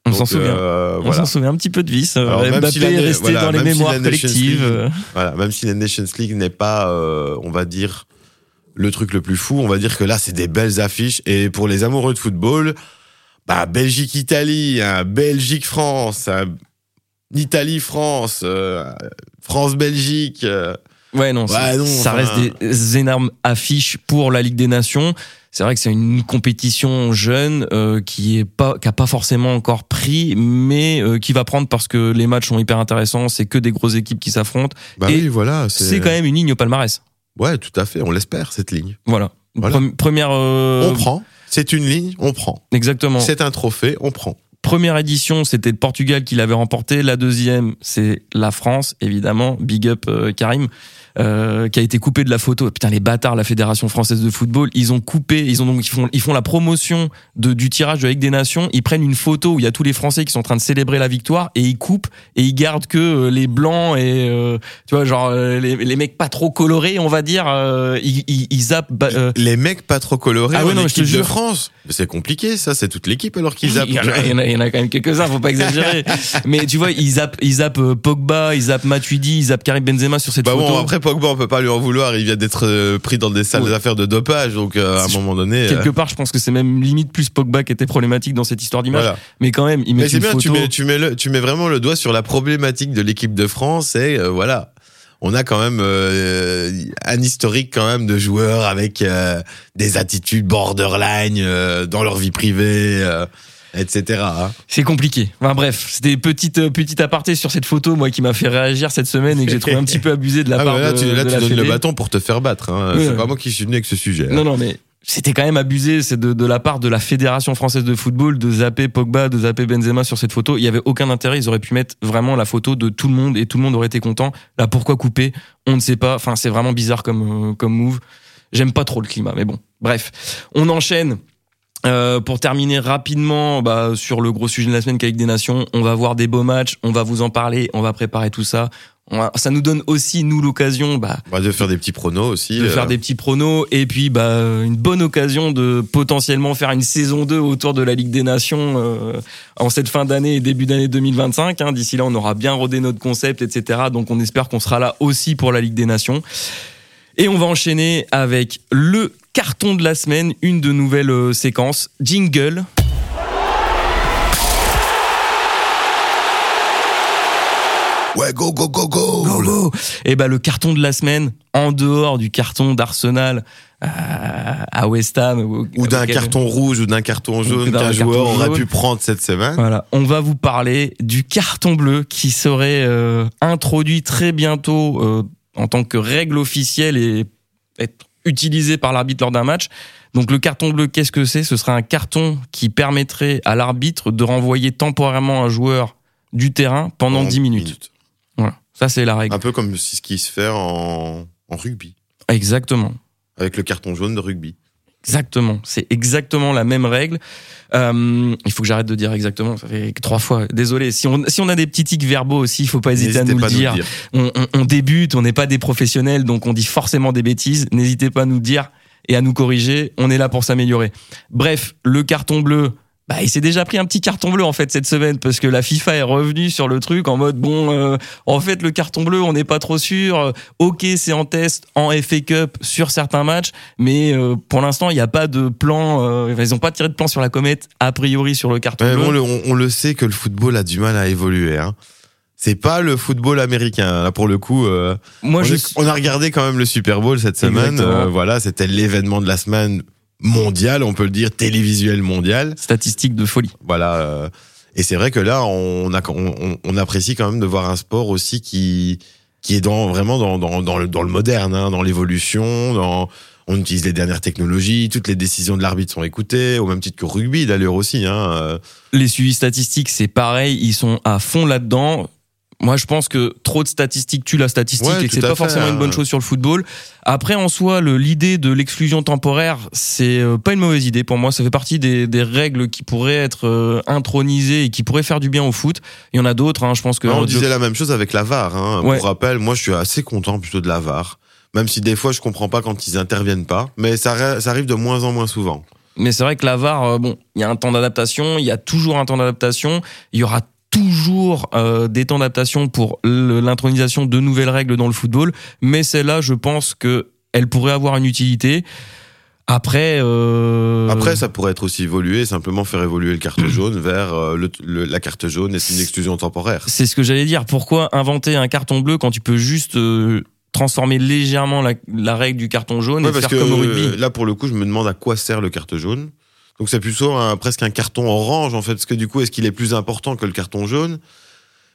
[0.05, 0.57] On s'en souvient.
[0.57, 1.16] euh, On voilà.
[1.18, 2.16] s'en souvient un petit peu de vis.
[2.16, 4.62] Euh, Alors, même Mbappé si est resté voilà, dans les si mémoires collectives.
[4.62, 8.07] League- Voilà, même si la Nations League n'est pas, euh, on va dire,
[8.74, 11.22] le truc le plus fou, on va dire que là, c'est des belles affiches.
[11.27, 12.74] Et pour les amoureux de football,
[13.49, 16.45] bah, Belgique-Italie, hein, Belgique-France, hein,
[17.35, 18.93] Italie-France, euh,
[19.41, 20.45] France-Belgique.
[20.45, 20.74] euh,
[21.14, 25.14] Ouais, non, Ouais, non, ça enfin- reste des énormes affiches pour la Ligue des Nations.
[25.51, 29.55] C'est vrai que c'est une compétition jeune euh, qui est pas qui a pas forcément
[29.55, 33.31] encore pris, mais euh, qui va prendre parce que les matchs sont hyper intéressants.
[33.31, 34.77] C'est que des grosses équipes qui s'affrontent.
[34.99, 35.68] bah Et oui, voilà.
[35.70, 37.01] C'est quand même une ligne au palmarès.
[37.39, 38.03] Ouais, tout à fait.
[38.03, 38.97] On l'espère, cette ligne.
[39.07, 39.31] Voilà.
[39.55, 39.77] Voilà.
[39.77, 40.29] Premi- Première.
[40.33, 41.22] euh, On prend.
[41.49, 42.66] C'est une ligne, on prend.
[42.72, 43.20] Exactement.
[43.20, 44.37] C'est un trophée, on prend.
[44.67, 47.05] Première édition, c'était le Portugal qui l'avait remporté.
[47.05, 49.57] La deuxième, c'est la France, évidemment.
[49.61, 50.67] Big up euh, Karim,
[51.19, 52.71] euh, qui a été coupé de la photo.
[52.71, 55.89] Putain, les bâtards, la Fédération française de football, ils ont coupé, ils ont donc ils
[55.89, 58.69] font ils font la promotion de, du tirage de la Ligue des Nations.
[58.73, 60.57] Ils prennent une photo où il y a tous les Français qui sont en train
[60.57, 64.29] de célébrer la victoire et ils coupent et ils gardent que euh, les blancs et
[64.29, 67.45] euh, tu vois genre euh, les, les mecs pas trop colorés, on va dire.
[67.49, 68.93] euh, ils, ils, ils zappent.
[68.93, 71.27] bah, euh, Les mecs pas trop colorés Ah ouais, non, je te équipe de jure.
[71.27, 71.71] France.
[71.89, 72.75] C'est compliqué, ça.
[72.75, 73.89] C'est toute l'équipe alors qu'ils zappent.
[73.89, 74.09] Il y, en
[74.39, 76.05] a, il y en a- quand même quelques-uns, faut pas exagérer.
[76.45, 80.19] Mais tu vois, ils zappent, ils zappent Pogba, ils zappent Matuidi, ils zappent Karim Benzema
[80.19, 80.67] sur cette Bah photo.
[80.67, 82.17] bon, après Pogba, on peut pas lui en vouloir.
[82.17, 83.73] Il vient d'être euh, pris dans des sales Ouais.
[83.73, 85.67] affaires de dopage, donc euh, à un moment donné.
[85.67, 88.45] euh, Quelque part, je pense que c'est même limite plus Pogba qui était problématique dans
[88.45, 89.03] cette histoire d'image.
[89.03, 89.19] voilà.
[89.41, 90.41] Mais quand même, Mais mettent c'est une bien, photo.
[90.43, 93.35] tu mets, tu mets le, tu mets vraiment le doigt sur la problématique de l'équipe
[93.35, 93.95] de France.
[93.97, 94.73] Et euh, voilà,
[95.21, 96.73] on a quand même euh,
[97.05, 99.41] un historique quand même de joueurs avec euh,
[99.77, 103.27] des attitudes borderline euh, dans leur vie privée, euh,
[103.77, 104.22] etc.
[104.24, 104.51] hein.
[104.68, 105.31] C'est compliqué.
[105.41, 108.91] Enfin bref, c'était petite euh, petite aparté sur cette photo, moi, qui m'a fait réagir
[108.91, 110.81] cette semaine et que j'ai trouvé un petit peu abusé de la Ah, part bah
[110.81, 112.70] là, de, tu, là, de tu la donnes le bâton pour te faire battre.
[112.70, 112.95] Hein.
[112.99, 114.29] C'est pas moi qui suis venu avec ce sujet.
[114.31, 114.35] hein.
[114.35, 117.55] Non, non, mais c'était quand même abusé, c'est de, de la part de la Fédération
[117.55, 120.57] française de football de zapper Pogba, de zapper Benzema sur cette photo.
[120.59, 121.39] Il y avait aucun intérêt.
[121.39, 123.77] Ils auraient pu mettre vraiment la photo de tout le monde et tout le monde
[123.77, 124.33] aurait été content.
[124.59, 125.33] Là, pourquoi couper?
[125.66, 126.16] On ne sait pas.
[126.16, 128.01] Enfin, c'est vraiment bizarre comme euh, comme move.
[128.53, 129.59] J'aime pas trop le climat, mais bon.
[129.81, 131.18] Bref, on enchaîne.
[131.87, 135.66] Euh, pour terminer rapidement bah, sur le gros sujet de la semaine qu'avec des nations,
[135.72, 138.45] on va voir des beaux matchs, on va vous en parler, on va préparer tout
[138.45, 138.70] ça.
[139.09, 142.28] On va- ça nous donne aussi nous l'occasion bah, Bah, de faire des petits pronos
[142.28, 142.59] aussi.
[142.59, 146.72] de euh, faire des petits pronos et puis bah une bonne occasion de potentiellement faire
[146.72, 149.20] une saison 2 autour de la Ligue des Nations euh,
[149.61, 151.70] en cette fin d'année et début d'année 2025 hein.
[151.70, 154.97] d'ici là on aura bien rodé notre concept etc donc on espère qu'on sera là
[154.99, 156.20] aussi pour la Ligue des Nations
[157.16, 161.91] et on va enchaîner avec le carton de la semaine une de nouvelles euh, séquences
[162.01, 162.64] jingle
[168.16, 169.24] Ouais, go, go, go, go.
[169.24, 169.72] Go, go.
[170.07, 173.45] Et bah le carton de la semaine, en dehors du carton d'Arsenal
[173.84, 173.89] euh,
[174.72, 178.64] à West Ham Ou d'un carton rouge ou d'un carton jaune qu'un joueur aurait pu
[178.64, 179.57] prendre cette semaine.
[179.57, 185.24] Voilà, on va vous parler du carton bleu qui serait euh, introduit très bientôt euh,
[185.57, 187.26] en tant que règle officielle et
[187.78, 189.68] être utilisé par l'arbitre lors d'un match.
[190.14, 191.45] Donc le carton bleu, qu'est-ce que c'est?
[191.45, 195.97] Ce serait un carton qui permettrait à l'arbitre de renvoyer temporairement un joueur
[196.33, 197.93] du terrain pendant En 10 minutes.
[198.37, 199.35] Voilà, ça c'est la règle.
[199.35, 201.95] Un peu comme ce qui se fait en, en rugby,
[202.29, 202.93] Exactement.
[203.39, 204.57] avec le carton jaune de rugby.
[205.07, 207.19] Exactement, c'est exactement la même règle.
[207.75, 210.47] Euh, il faut que j'arrête de dire exactement, ça fait trois fois.
[210.53, 210.91] Désolé.
[210.93, 213.25] Si on si on a des petits tics verbaux aussi, il faut pas hésiter à
[213.25, 213.85] nous pas le à dire.
[214.13, 217.67] On, on- on débute, on n'est pas des professionnels, donc on dit forcément des bêtises.
[217.73, 218.71] N'hésitez pas à nous dire
[219.09, 219.93] et à nous corriger.
[219.99, 220.93] On est là pour s'améliorer.
[221.31, 222.73] Bref, le carton bleu.
[223.09, 225.47] Bah, il s'est déjà pris un petit carton bleu en fait cette semaine parce que
[225.47, 227.97] la FIFA est revenue sur le truc en mode bon euh,
[228.27, 231.91] en fait le carton bleu on n'est pas trop sûr ok c'est en test en
[231.93, 236.03] FA Cup sur certains matchs mais euh, pour l'instant il n'y a pas de plan
[236.05, 238.85] euh, ils ont pas tiré de plan sur la comète a priori sur le carton
[238.85, 241.07] Ouais, bleu on, le, on- on le sait que le football a du mal à
[241.07, 241.59] évoluer.
[241.59, 241.77] Hein.
[242.39, 244.03] C'est pas le football américain.
[244.03, 247.01] Là, pour le coup, euh, moi on, je on a regardé quand même le Super
[247.01, 247.81] Bowl cette semaine.
[247.81, 249.83] Euh, voilà, c'était l'événement de la semaine
[250.21, 252.55] mondiale, on peut le dire, télévisuel mondial.
[252.57, 253.95] statistique de folie Voilà.
[253.97, 254.29] euh,
[254.75, 257.77] et c'est vrai que là, on, a, on, on- apprécie quand même de voir un
[257.77, 258.99] sport aussi qui,
[259.41, 263.09] qui est dans, vraiment dans, dans, dans, le, dans le moderne, hein, dans l'évolution, dans,
[263.47, 266.97] on utilise les dernières technologies, toutes les décisions de l'arbitre sont écoutées, au même titre
[266.97, 268.05] que rugby d'ailleurs aussi.
[268.05, 268.59] Hein, euh.
[268.93, 272.11] les suivis statistiques, c'est pareil, ils sont à fond là-dedans.
[272.61, 275.29] Moi, je pense que trop de statistiques tue la statistique Ouais, et que c'est pas
[275.29, 275.73] fait, forcément hein.
[275.73, 276.65] une bonne chose sur le football.
[277.03, 281.33] Après, en soi, l'idée de l'exclusion temporaire, c'est euh, pas une mauvaise idée pour moi.
[281.33, 285.21] Ça fait partie des, des règles qui pourraient être euh, intronisées et qui pourraient faire
[285.21, 285.83] du bien au foot.
[286.15, 287.09] Il y en a d'autres, hein, je pense que.
[287.09, 288.57] On disait la même chose avec la VAR.
[288.57, 288.83] Hein.
[288.83, 288.97] Ouais.
[288.97, 291.19] Pour rappel, moi je suis assez content plutôt de la VAR.
[291.55, 293.69] Même si des fois je comprends pas quand ils interviennent pas.
[293.77, 295.65] Mais ça, ça arrive de moins en moins souvent.
[295.97, 298.45] Mais c'est vrai que la VAR, euh, bon, il y a un temps d'adaptation, il
[298.45, 299.81] y a toujours un temps d'adaptation,
[300.13, 300.43] il y aura
[300.81, 306.20] toujours euh, des temps d'adaptation pour l'intronisation de nouvelles règles dans le football, mais celle-là,
[306.20, 308.64] je pense que elle pourrait avoir une utilité.
[309.49, 314.12] Après, euh, Après, ça pourrait être aussi évolué, simplement faire évoluer le carte jaune vers
[314.12, 316.64] euh, le- le- la carte jaune et c'est une exclusion temporaire.
[316.66, 317.45] c'est ce que j'allais dire.
[317.45, 320.22] Pourquoi inventer un carton bleu quand tu peux juste euh,
[320.53, 323.57] transformer légèrement la, la règle du carton jaune Ouais, et parce faire que comme au
[323.59, 323.97] rugby?
[323.99, 326.11] là, pour le coup, je me demande à quoi sert le carte jaune.
[326.59, 329.31] Donc c'est plutôt un- presque un carton orange en fait, parce que du coup, est-ce
[329.31, 330.99] qu'il est plus important que le carton jaune?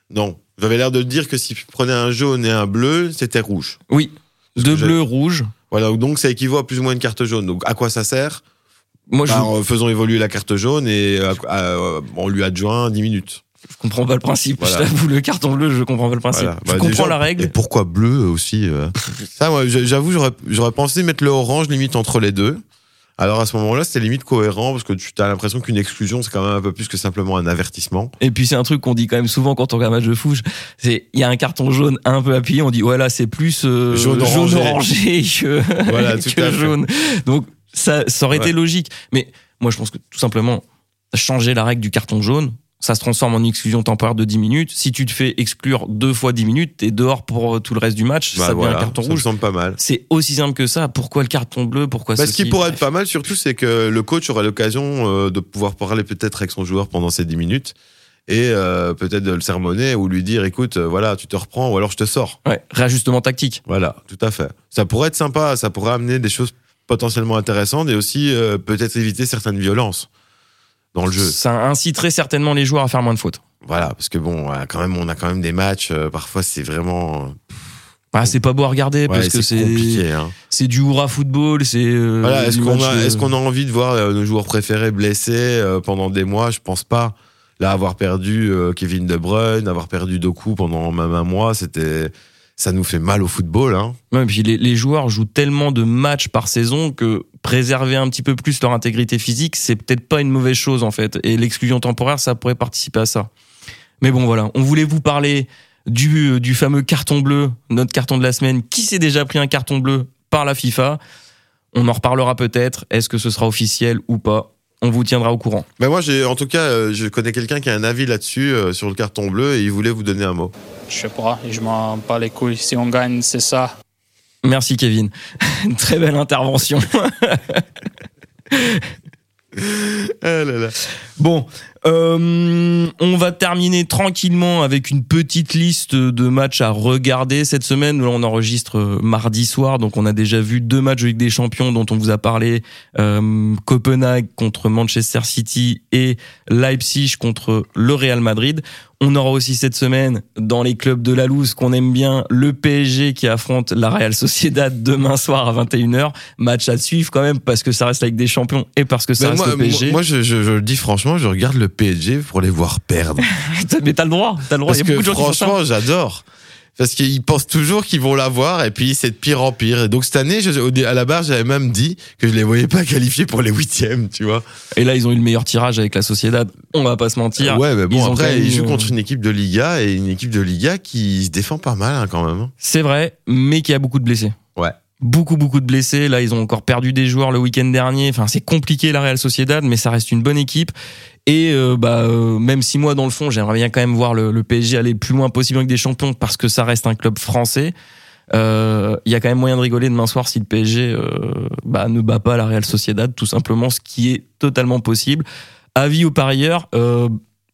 [0.09, 0.37] Non.
[0.59, 3.79] J'avais l'air de dire que si tu prenais un jaune et un bleu, c'était rouge.
[3.89, 4.11] Oui,
[4.55, 5.43] Parce de que j'ai- bleu, rouge.
[5.71, 7.45] Voilà, donc ça équivaut à plus ou moins une carte jaune.
[7.45, 8.43] Donc à quoi ça sert?
[9.09, 12.89] Moi, je, Bah, en faisant évoluer la carte jaune et euh, euh, on lui adjoint
[12.89, 13.43] 10 minutes.
[13.69, 14.59] je comprends pas le principe.
[14.59, 14.77] Voilà.
[14.77, 16.43] Je t'avoue, le carton bleu, je comprends pas le principe.
[16.45, 16.59] Voilà.
[16.65, 17.49] Je Bah, comprends déjà, la Et règle.
[17.51, 18.89] pourquoi bleu aussi euh?
[19.29, 20.11] Ça, moi, j'avoue,
[20.47, 22.59] j'aurais pensé mettre le orange limite entre les deux.
[23.21, 26.31] Alors à ce moment-là, c'était limite cohérent parce que tu as l'impression qu'une exclusion, c'est
[26.31, 28.11] quand même un peu plus que simplement un avertissement.
[28.19, 30.07] Et puis c'est un truc qu'on dit quand même souvent quand on regarde un match
[30.07, 30.39] de foot.
[30.79, 33.27] C'est il y a un carton jaune un peu appuyé, on dit ouais là c'est
[33.27, 34.57] plus euh, Jaune orangé.
[34.57, 35.61] orangé que,
[35.91, 36.87] Voilà, tout que jaune.
[37.27, 38.89] Donc ça ça aurait été logique.
[39.13, 39.27] Mais
[39.59, 40.63] moi je pense que tout simplement
[41.13, 42.51] changer la règle du carton jaune,
[42.81, 44.71] ça se transforme en exclusion temporaire de 10 minutes.
[44.73, 47.79] Si tu te fais exclure deux fois 10 minutes, t'es dehors pour euh, tout le
[47.79, 48.37] reste du match.
[48.37, 49.23] Bah, ça devient voilà, un carton ça me rouge.
[49.23, 49.75] semble pas mal.
[49.77, 50.89] C'est aussi simple que ça.
[50.89, 51.87] Pourquoi le carton bleu?
[51.87, 55.07] Pourquoi Bah, ce qui pourrait être pas mal surtout, c'est que le coach aurait l'occasion
[55.07, 57.73] euh, de pouvoir parler peut-être avec son joueur pendant ces 10 minutes
[58.27, 61.71] et euh, peut-être de le sermonner ou lui dire écoute, euh, voilà, tu te reprends
[61.71, 62.41] ou alors je te sors.
[62.47, 63.63] Ouais, réajustement tactique.
[63.65, 64.49] Voilà, tout à fait.
[64.69, 66.53] Ça pourrait être sympa, ça pourrait amener des choses
[66.87, 70.09] potentiellement intéressantes et aussi euh, peut-être éviter certaines violences
[70.93, 71.23] dans le jeu.
[71.23, 73.41] Ça inciterait certainement les joueurs à faire moins de fautes.
[73.67, 75.91] Voilà, parce que bon, euh, quand même, on a quand même des matchs.
[75.91, 77.33] euh, parfois, c'est vraiment.
[78.13, 80.11] Ah, c'est pas beau à regarder Ouais, parce que c'est c'est compliqué.
[80.11, 80.29] Hein.
[80.49, 83.71] c'est du hurrah football, c'est euh, Voilà, est-ce qu'on a, est-ce qu'on a envie de
[83.71, 86.51] voir nos joueurs préférés blessés pendant des mois?
[86.51, 87.15] Je pense pas.
[87.61, 92.11] Là, avoir perdu Kevin De Bruyne, avoir perdu Doku pendant même un mois, c'était,
[92.61, 93.73] ça nous fait mal au football.
[93.73, 93.95] Hein.
[94.11, 98.21] Ouais, puis les, les joueurs jouent tellement de matchs par saison que préserver un petit
[98.21, 101.17] peu plus leur intégrité physique, c'est peut-être pas une mauvaise chose en fait.
[101.23, 103.31] Et l'exclusion temporaire, ça pourrait participer à ça.
[104.03, 105.47] Mais bon, voilà, on voulait vous parler
[105.87, 108.61] du, du fameux carton bleu, notre carton de la semaine.
[108.61, 110.99] Qui s'est déjà pris un carton bleu par la FIFA?
[111.73, 112.85] On en reparlera peut-être.
[112.91, 114.53] Est-ce que ce sera officiel ou pas?
[114.83, 115.65] On vous tiendra au courant.
[115.79, 118.51] Mais moi, j'ai, en tout cas, euh, je connais quelqu'un qui a un avis là-dessus
[118.51, 120.51] euh, sur le carton bleu et il voulait vous donner un mot.
[120.91, 122.57] Je sais pas, je m'en bats les couilles.
[122.57, 123.77] Si on gagne, c'est ça.
[124.43, 125.09] Merci Kevin.
[125.63, 126.79] Une très belle intervention.
[130.23, 130.69] Ah là là.
[131.17, 131.45] Bon,
[131.85, 138.01] euh, on va terminer tranquillement avec une petite liste de matchs à regarder cette semaine.
[138.01, 141.17] Là, on enregistre euh, mardi soir, donc on a déjà vu deux matchs de Ligue
[141.17, 142.61] des Champions dont on vous a parlé.
[142.99, 146.17] Euh, Copenhague contre Manchester City et
[146.49, 148.61] Leipzig contre le Real Madrid.
[149.03, 152.53] On aura aussi cette semaine dans les clubs de la loose qu'on aime bien le
[152.53, 156.11] PSG qui affronte la Real Sociedad demain soir à 21h.
[156.37, 159.07] Match à suivre quand même parce que ça reste la Ligue des Champions et parce
[159.07, 159.85] que ça Mais reste moi, le PSG.
[159.87, 162.79] moi, moi, je, je, je le dis franchement, je regarde le PSG pour les voir
[162.79, 163.21] perdre.
[163.83, 164.73] Mais t'as le droit, t'as le droit.
[164.73, 166.23] Parce Il y a beaucoup que franchement, j'adore.
[166.77, 169.83] Parce qu'ils pensent toujours qu'ils vont l'avoir et puis c'est de pire en pire.
[169.83, 172.67] Et donc cette année, je- à la barre, j'avais même dit que je les voyais
[172.67, 174.41] pas qualifiés pour les huitièmes, tu vois.
[174.77, 176.49] Et là, ils ont eu le meilleur tirage avec la Sociedad.
[176.73, 177.59] On va pas se mentir.
[177.59, 180.39] ouais, mais bon, après, ils jouent contre une équipe de Liga et une équipe de
[180.39, 182.47] Liga qui se défend pas mal hein, quand même.
[182.57, 184.31] C'est vrai, mais qui a beaucoup de blessés.
[184.55, 184.71] Ouais.
[185.01, 186.07] Beaucoup, beaucoup de blessés.
[186.07, 188.09] Là, ils ont encore perdu des joueurs le week-end dernier.
[188.09, 190.71] Enfin, c'est compliqué la Real Sociedad, mais ça reste une bonne équipe.
[191.33, 194.13] Et euh, bah, euh, même si moi, dans le fond, j'aimerais bien quand même voir
[194.13, 196.87] le, le PSG aller le plus loin possible avec des champions parce que ça reste
[196.87, 197.73] un club français.
[198.33, 200.93] euh, Il y a quand même moyen de rigoler demain soir si le PSG
[201.65, 205.23] bah, ne bat pas la Real Sociedad, tout simplement, ce qui est totalement possible.
[205.73, 207.07] Avis aux parieurs, euh,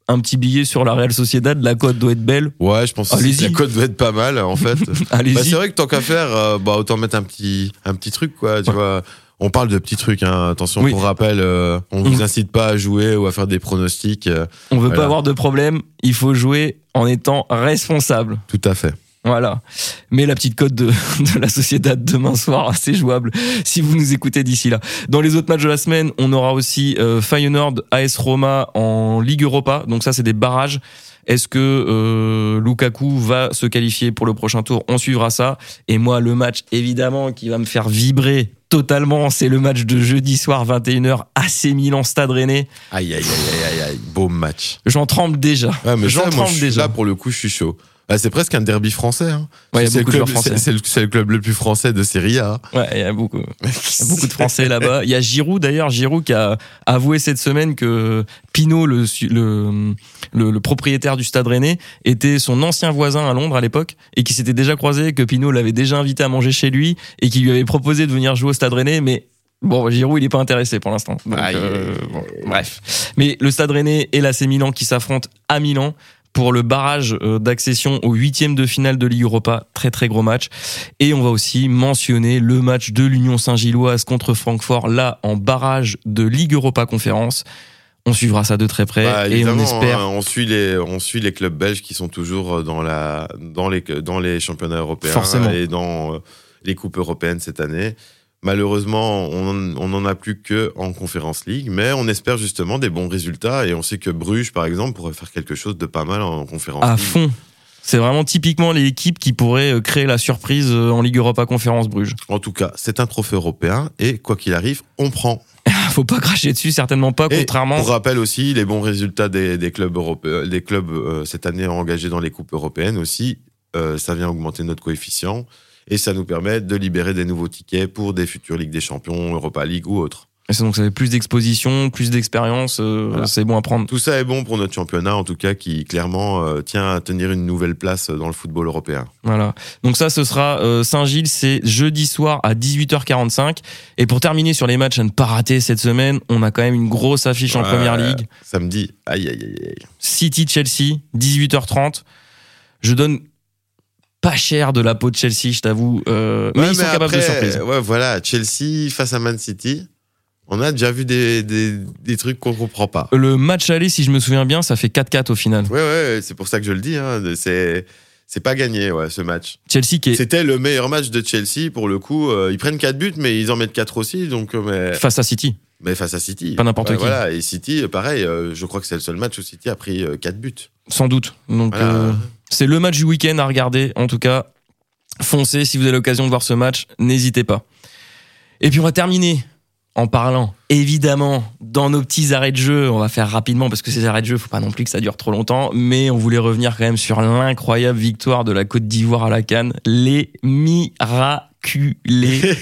[0.08, 2.52] un petit billet sur la Real Sociedad, la cote doit être belle.
[2.60, 4.80] Ouais, je pense que la cote doit être pas mal en fait.
[5.12, 8.36] Bah, c'est vrai que tant qu'à faire, bah, autant mettre un petit, un petit truc,
[8.36, 8.76] quoi, tu Ouais.
[8.76, 9.04] vois.
[9.40, 10.50] On parle de petits trucs, hein.
[10.50, 10.92] attention Oui.
[10.92, 12.08] pour rappel, euh, on Mm.
[12.08, 14.96] vous incite pas à jouer ou à faire des pronostics, euh, On veut Voilà.
[14.96, 18.40] pas avoir de problème, il faut jouer en étant responsable.
[18.48, 18.94] tout à fait.
[19.24, 19.62] Voilà.
[20.10, 20.86] Mais la petite cote de,
[21.36, 23.30] de la Sociedad demain soir, c'est jouable
[23.66, 24.80] si vous nous écoutez d'ici là.
[25.10, 29.20] Dans les autres matchs de la semaine, on aura aussi euh, Feyenoord, AS Roma en
[29.22, 29.84] Ligue Europa.
[29.88, 30.80] Donc ça, c'est des barrages.
[31.28, 34.86] Est-ce que euh, Lukaku va se qualifier pour le prochain tour?
[34.88, 35.58] On suivra ça.
[35.90, 40.00] Et moi, le match, évidemment, qui va me faire vibrer totalement, c'est le match de
[40.00, 42.68] jeudi soir 21h, AC Milan Stade Rennais.
[42.92, 44.80] Aïe, aïe, aïe, aïe, aïe, aïe, beau match.
[44.86, 45.70] J'en tremble déjà.
[45.86, 46.82] Ouais, mais J'en moi, tremble je suis- déjà.
[46.82, 47.78] là, pour le coup, je suis chaud.
[48.08, 49.30] Bah, c'est presque un derby français.
[49.32, 49.50] Hein.
[49.74, 52.60] Ouais, c'est, le club, c'est- le, club le plus français de Serie A.
[52.74, 53.40] Ouais, il y a beaucoup.
[53.64, 55.04] Y a beaucoup de Français là-bas.
[55.04, 59.94] Il y a Giroud d'ailleurs, Giroud qui a avoué cette semaine que Pinot, le, le,
[60.34, 64.24] le, le propriétaire du Stade Rennais, était son ancien voisin à Londres à l'époque et
[64.24, 67.40] qui s'était déjà croisé, que Pinot l'avait déjà invité à manger chez lui et qui
[67.42, 69.28] lui avait proposé de venir jouer au Stade Rennais, mais
[69.64, 71.18] Bon, Giroud, il est pas intéressé pour l'instant.
[71.32, 73.12] Euh, bon, bref.
[73.18, 75.96] Mais le Stade Rennais et l'AC Milan qui s'affrontent à Milan
[76.38, 79.66] pour le barrage euh, d'accession au huitième de finale de Ligue Europa.
[79.74, 80.50] Très très gros match.
[81.00, 85.98] Et on va aussi mentionner le match de l'Union Saint-Gilloise contre Francfort, là en barrage
[86.06, 87.44] de Ligue Europa Conférence.
[88.06, 90.00] On suivra ça de très près Bah, et on espère.
[90.00, 93.68] hein, on suit les on suit les clubs belges qui sont toujours dans la dans
[93.68, 95.50] les dans les championnats européens Forcément.
[95.50, 96.18] et dans euh,
[96.64, 97.96] les coupes européennes cette année.
[98.44, 102.78] Malheureusement, on en- on n'en a plus que en Conférence League, mais on espère justement
[102.80, 105.86] des bons résultats et on sait que Bruges, par exemple, pourrait faire quelque chose de
[105.86, 107.04] pas mal en Conférence à League.
[107.06, 107.32] fond.
[107.82, 111.88] C'est vraiment typiquement l'équipe qui pourrait euh, créer la surprise euh, en Ligue Europa Conférence
[111.88, 112.14] Bruges.
[112.28, 115.42] En tout cas, c'est un trophée européen et quoi qu'il arrive, on prend.
[115.92, 117.78] Faut pas cracher dessus, certainement pas, Et contrairement.
[117.78, 121.66] Pour rappel aussi, les bons résultats des, des clubs européens, des clubs euh, cette année
[121.66, 123.40] engagés dans les coupes européennes aussi,
[123.76, 125.46] euh, ça vient augmenter notre coefficient
[125.88, 129.34] et ça nous permet de libérer des nouveaux tickets pour des futures Ligues des Champions,
[129.34, 130.28] Europa League ou autres.
[130.50, 133.28] Et donc ça fait plus d'exposition, plus d'expérience, euh, Voilà.
[133.28, 133.86] c'est bon à prendre.
[133.86, 137.02] Tout ça est bon pour notre championnat, en tout cas, qui clairement euh, tient à
[137.02, 139.10] tenir une nouvelle place dans le football européen.
[139.24, 139.54] Voilà.
[139.84, 143.58] Donc ça, ce sera euh, Saint-Gilles, c'est jeudi soir à 18h45.
[143.98, 146.62] Et pour terminer sur les matchs à ne pas rater cette semaine, on a quand
[146.62, 148.26] même une grosse affiche en Première Ligue.
[148.42, 149.76] Samedi, aïe aïe aïe aïe.
[150.00, 152.04] City-Chelsea, 18h30.
[152.80, 153.20] Je donne
[154.22, 156.02] pas cher de la peau de Chelsea, je t'avoue.
[156.08, 157.60] euh, mais Ouais, ils sont capables de surprise.
[157.64, 159.88] Ouais, voilà, Chelsea face à Man City,
[160.48, 163.10] on a déjà vu des, des, des trucs qu'on comprend pas.
[163.12, 165.66] Le match aller, si je me souviens bien, ça fait 4-4 au final.
[165.66, 166.96] Ouais, ouais, c'est pour ça que je le dis.
[166.96, 167.22] Hein.
[167.36, 167.86] C'est,
[168.26, 169.60] c'est pas gagné, ouais, ce match.
[169.72, 172.32] Chelsea qui est C'était le meilleur match de Chelsea pour le coup.
[172.32, 174.28] Euh, ils prennent 4 buts, mais ils en mettent 4 aussi.
[174.28, 174.62] Donc, euh,
[174.92, 175.56] mais, face à City.
[175.82, 176.56] mais face à City.
[176.56, 176.96] Pas n'importe qui.
[176.96, 180.04] Voilà, et City, pareil, je crois que c'est le seul match où City a pris
[180.22, 180.54] 4 buts.
[180.88, 181.36] Sans doute.
[181.50, 181.94] Donc Voilà.
[181.94, 182.12] euh,
[182.50, 183.92] c'est le match du week-end à regarder.
[183.96, 184.46] En tout cas,
[185.22, 187.64] foncez si vous avez l'occasion de voir ce match, n'hésitez pas.
[188.62, 189.44] Et puis on va terminer
[189.96, 192.90] en parlant, évidemment, dans nos petits arrêts de jeu.
[192.92, 194.90] On va faire rapidement parce que ces arrêts de jeu, faut pas non plus que
[194.92, 195.72] ça dure trop longtemps.
[195.74, 199.42] Mais on voulait revenir quand même sur l'incroyable victoire de la Côte d'Ivoire à la
[199.42, 199.74] Cannes.
[199.88, 200.82] Les miraculés.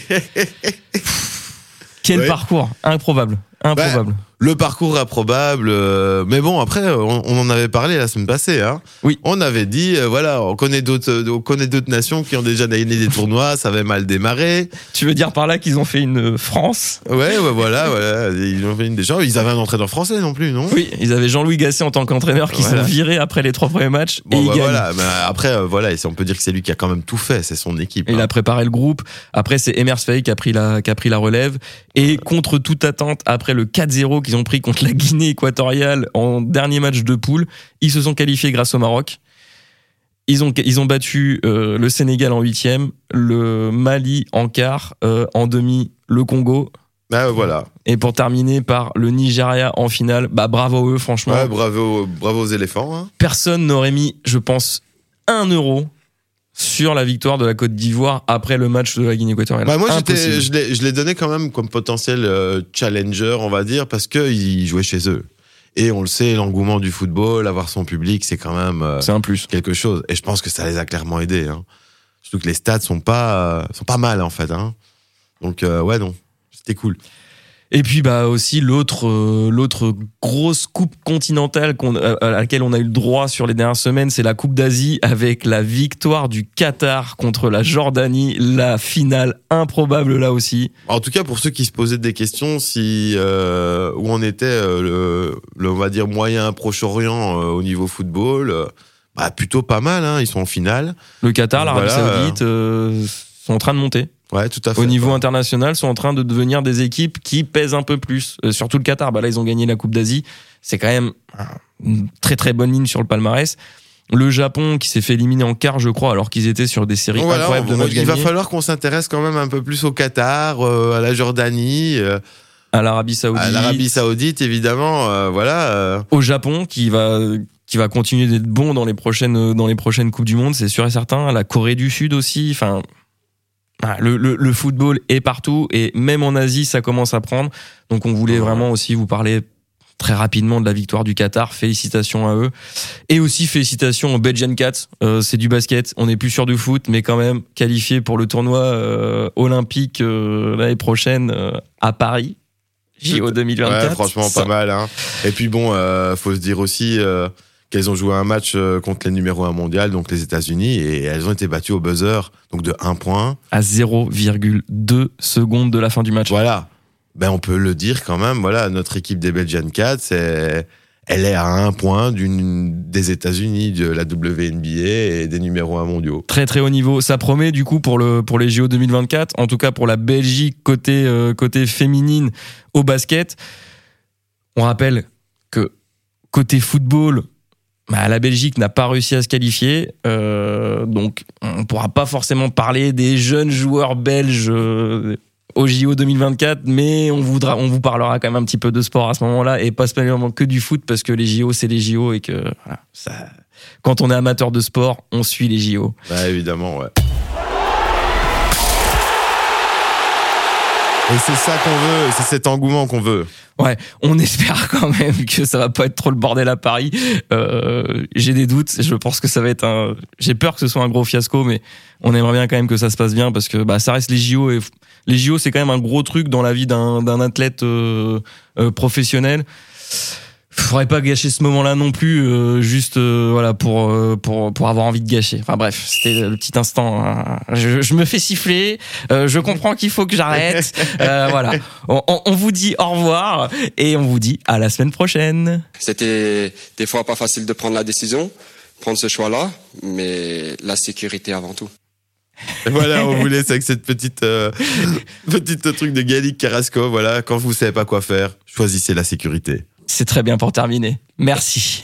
[2.03, 2.27] Quel Ouais.
[2.27, 4.15] parcours improbable, improbable.
[4.45, 8.27] Le parcours improbable, euh, mais bon après euh, on, on en avait parlé la semaine
[8.27, 8.61] passée.
[8.61, 8.79] Hein.
[9.01, 9.17] Oui.
[9.23, 12.43] On avait dit euh, voilà on connaît d'autres euh, on connaît d'autres nations qui ont
[12.43, 14.69] déjà gagné des tournois, ça avait mal démarré.
[14.93, 17.01] Tu veux dire par là qu'ils ont fait une France?
[17.09, 20.35] Ouais ouais voilà voilà ils ont fait une déjà ils avaient un entraîneur français non
[20.35, 20.67] plus non?
[20.73, 22.83] Oui, ils avaient Jean-Louis Gasset en tant qu'entraîneur qui Voilà.
[22.83, 25.91] sont virés après les trois premiers matchs et Bon bah, voilà mais après euh, voilà
[25.91, 27.79] et on peut dire que c'est lui qui a quand même tout fait c'est son
[27.79, 28.05] équipe.
[28.09, 28.19] Il hein.
[28.19, 29.01] a préparé le groupe.
[29.33, 31.57] Après, c'est Emers Faye qui a pris la, qui a pris la relève.
[31.95, 36.41] Et contre toute attente, après le 4-0 qu'ils ont pris contre la Guinée équatoriale en
[36.41, 37.45] dernier match de poule,
[37.81, 39.19] ils se sont qualifiés grâce au Maroc.
[40.27, 45.27] Ils ont, ils ont battu euh, le Sénégal en huitième, le Mali en quart, euh,
[45.35, 46.71] en demi le Congo.
[47.11, 47.65] Bah, voilà.
[47.85, 51.33] Et pour terminer par le Nigeria en finale, bah bravo eux, franchement.
[51.35, 52.95] Ouais, bravo bravo aux éléphants.
[52.95, 53.09] hein.
[53.19, 54.81] personne n'aurait mis, je pense,
[55.27, 55.85] un euro
[56.57, 59.67] sur la victoire de la Côte d'Ivoire après le match de la Guinée équatoriale.
[59.67, 64.07] Bah, moi, je l'ai, donné quand même comme potentiel euh, challenger, on va dire, parce
[64.07, 65.25] qu'ils jouaient chez eux.
[65.75, 69.11] Et on le sait, l'engouement du football, avoir son public, c'est quand même euh, C'est
[69.11, 69.47] un plus.
[69.47, 70.03] quelque chose.
[70.07, 71.49] Et je pense que ça les a clairement aidés.
[71.49, 71.65] Hein.
[72.21, 74.49] Surtout que les stats sont pas, euh, sont pas mal, en fait.
[74.51, 74.75] Hein.
[75.41, 76.15] Donc, ouais, non,
[76.51, 76.95] c'était cool.
[77.75, 82.71] Et puis bah aussi l'autre euh, l'autre grosse coupe continentale qu'on, euh, à laquelle on
[82.71, 86.29] a eu le droit sur les dernières semaines, c'est la Coupe d'Asie avec la victoire
[86.29, 90.71] du Qatar contre la Jordanie, la finale improbable là aussi.
[90.87, 94.45] En tout cas, pour ceux qui se posaient des questions, si euh, où on était
[94.45, 98.67] euh, le, le, on va dire moyen Proche-Orient au niveau football,
[99.17, 100.05] bah plutôt pas mal.
[100.05, 100.95] Hein, ils sont en finale.
[101.21, 103.09] Le Qatar, l'Arabie Voilà, Saoudite
[103.45, 104.07] sont en train de monter.
[104.35, 104.81] Ouais, tout à fait.
[104.81, 108.37] Au niveau international, sont en train de devenir des équipes qui pèsent un peu plus.
[108.43, 110.23] Euh, surtout le Qatar, bah là ils ont gagné la Coupe d'Asie.
[110.61, 111.11] C'est quand même
[111.83, 113.57] une très très bonne ligne sur le palmarès.
[114.13, 116.95] Le Japon qui s'est fait éliminer en quart, je crois, alors qu'ils étaient sur des
[116.95, 119.63] séries voilà, incroyables de on- matchs il va falloir qu'on s'intéresse quand même un peu
[119.63, 122.19] plus au Qatar, euh, à la Jordanie, euh,
[122.71, 123.41] À l'Arabie Saoudite.
[123.43, 125.09] à l'Arabie Saoudite, évidemment.
[125.09, 125.71] euh, voilà.
[125.71, 126.03] euh.
[126.11, 127.19] au Japon qui va
[127.67, 130.67] qui va continuer d'être bon dans les prochaines dans les prochaines coupes du monde, c'est
[130.67, 131.31] sûr et certain.
[131.31, 132.49] La Corée du Sud aussi.
[132.51, 132.83] Enfin,
[133.99, 137.49] le, le, le football est partout et même en Asie ça commence à prendre.
[137.89, 139.41] Donc on voulait vraiment aussi vous parler
[139.97, 141.53] très rapidement de la victoire du Qatar.
[141.53, 142.51] Félicitations à eux.
[143.09, 144.87] Et aussi félicitations aux Belgian Cats.
[145.03, 145.93] Euh, c'est du basket.
[145.97, 150.01] On n'est plus sûr du foot, mais quand même qualifié pour le tournoi euh, olympique
[150.01, 151.33] euh, l'année prochaine
[151.81, 152.37] à Paris.
[153.01, 153.83] JO 2024.
[153.83, 154.69] Ouais, franchement, pas mal.
[154.69, 154.87] Hein.
[155.25, 155.71] Et puis bon,
[156.15, 156.97] faut se dire aussi
[157.75, 161.27] qu'elles ont joué un match contre les numéros 1 mondial, donc les États-Unis, et elles
[161.27, 163.37] ont été battues au buzzer, donc de 1 point.
[163.51, 166.29] À 0,2 secondes de la fin du match.
[166.29, 166.69] Voilà
[167.15, 168.39] ben on peut le dire quand même.
[168.39, 170.67] Voilà, notre équipe des Belgian Cats, c'est
[171.07, 175.85] elle est à un point d'une des États-Unis, de la WNBA et des numéros 1
[175.85, 176.23] mondiaux.
[176.27, 176.99] Très très haut niveau.
[176.99, 179.97] Ça promet du coup pour le pour les JO 2024, en tout cas pour la
[179.97, 182.31] Belgique côté euh, côté féminine
[182.73, 183.35] au basket.
[184.55, 185.05] On rappelle
[185.51, 185.73] que
[186.31, 187.23] côté football,
[187.89, 192.49] bah, la Belgique n'a pas réussi à se qualifier, euh, donc on pourra pas forcément
[192.49, 195.17] parler des jeunes joueurs belges euh,
[195.53, 198.81] au JO 2024, mais on voudra, on vous parlera quand même un petit peu de
[198.81, 201.67] sport à ce moment-là et pas spécialement que du foot parce que les JO c'est
[201.67, 202.43] les JO et que
[202.91, 203.11] ça,
[203.81, 205.93] quand on est amateur de sport, on suit les JO.
[206.09, 206.87] Bah évidemment, ouais.
[211.13, 213.27] Et c'est ça qu'on veut, c'est cet engouement qu'on veut.
[213.59, 216.89] Ouais, on espère quand même que ça va pas être trop le bordel à Paris.
[217.31, 219.95] Euh, j'ai des doutes, je pense que ça va être un.
[220.17, 221.61] J'ai peur que ce soit un gros fiasco, mais
[222.01, 224.09] on aimerait bien quand même que ça se passe bien parce que bah ça reste
[224.09, 224.59] les JO et
[225.05, 228.19] les JO c'est quand même un gros truc dans la vie d'un athlète euh,
[228.57, 229.43] euh, professionnel
[230.61, 234.69] faudrait pas gâcher ce moment-là non plus, euh, juste euh, voilà pour euh, pour pour
[234.69, 235.37] avoir envie de gâcher.
[235.41, 237.03] Enfin bref, c'était le petit instant.
[237.05, 237.39] Hein.
[237.53, 238.79] Je, je, me fais siffler.
[239.09, 240.71] je comprends qu'il faut que j'arrête.
[240.97, 241.53] voilà.
[241.87, 245.63] On, on, vous dit au revoir et on vous dit à la semaine prochaine.
[245.79, 248.31] C'était des fois pas facile de prendre la décision,
[248.81, 249.51] prendre ce choix-là,
[249.83, 251.69] mais la sécurité avant tout.
[252.65, 254.21] voilà, on vous laisse avec cette petite
[255.31, 256.89] petite truc de Gallic Carrasco.
[256.89, 259.63] Voilà, quand vous savez pas quoi faire, choisissez la sécurité.
[259.87, 260.99] C'est très bien pour terminer.
[261.17, 261.83] Merci.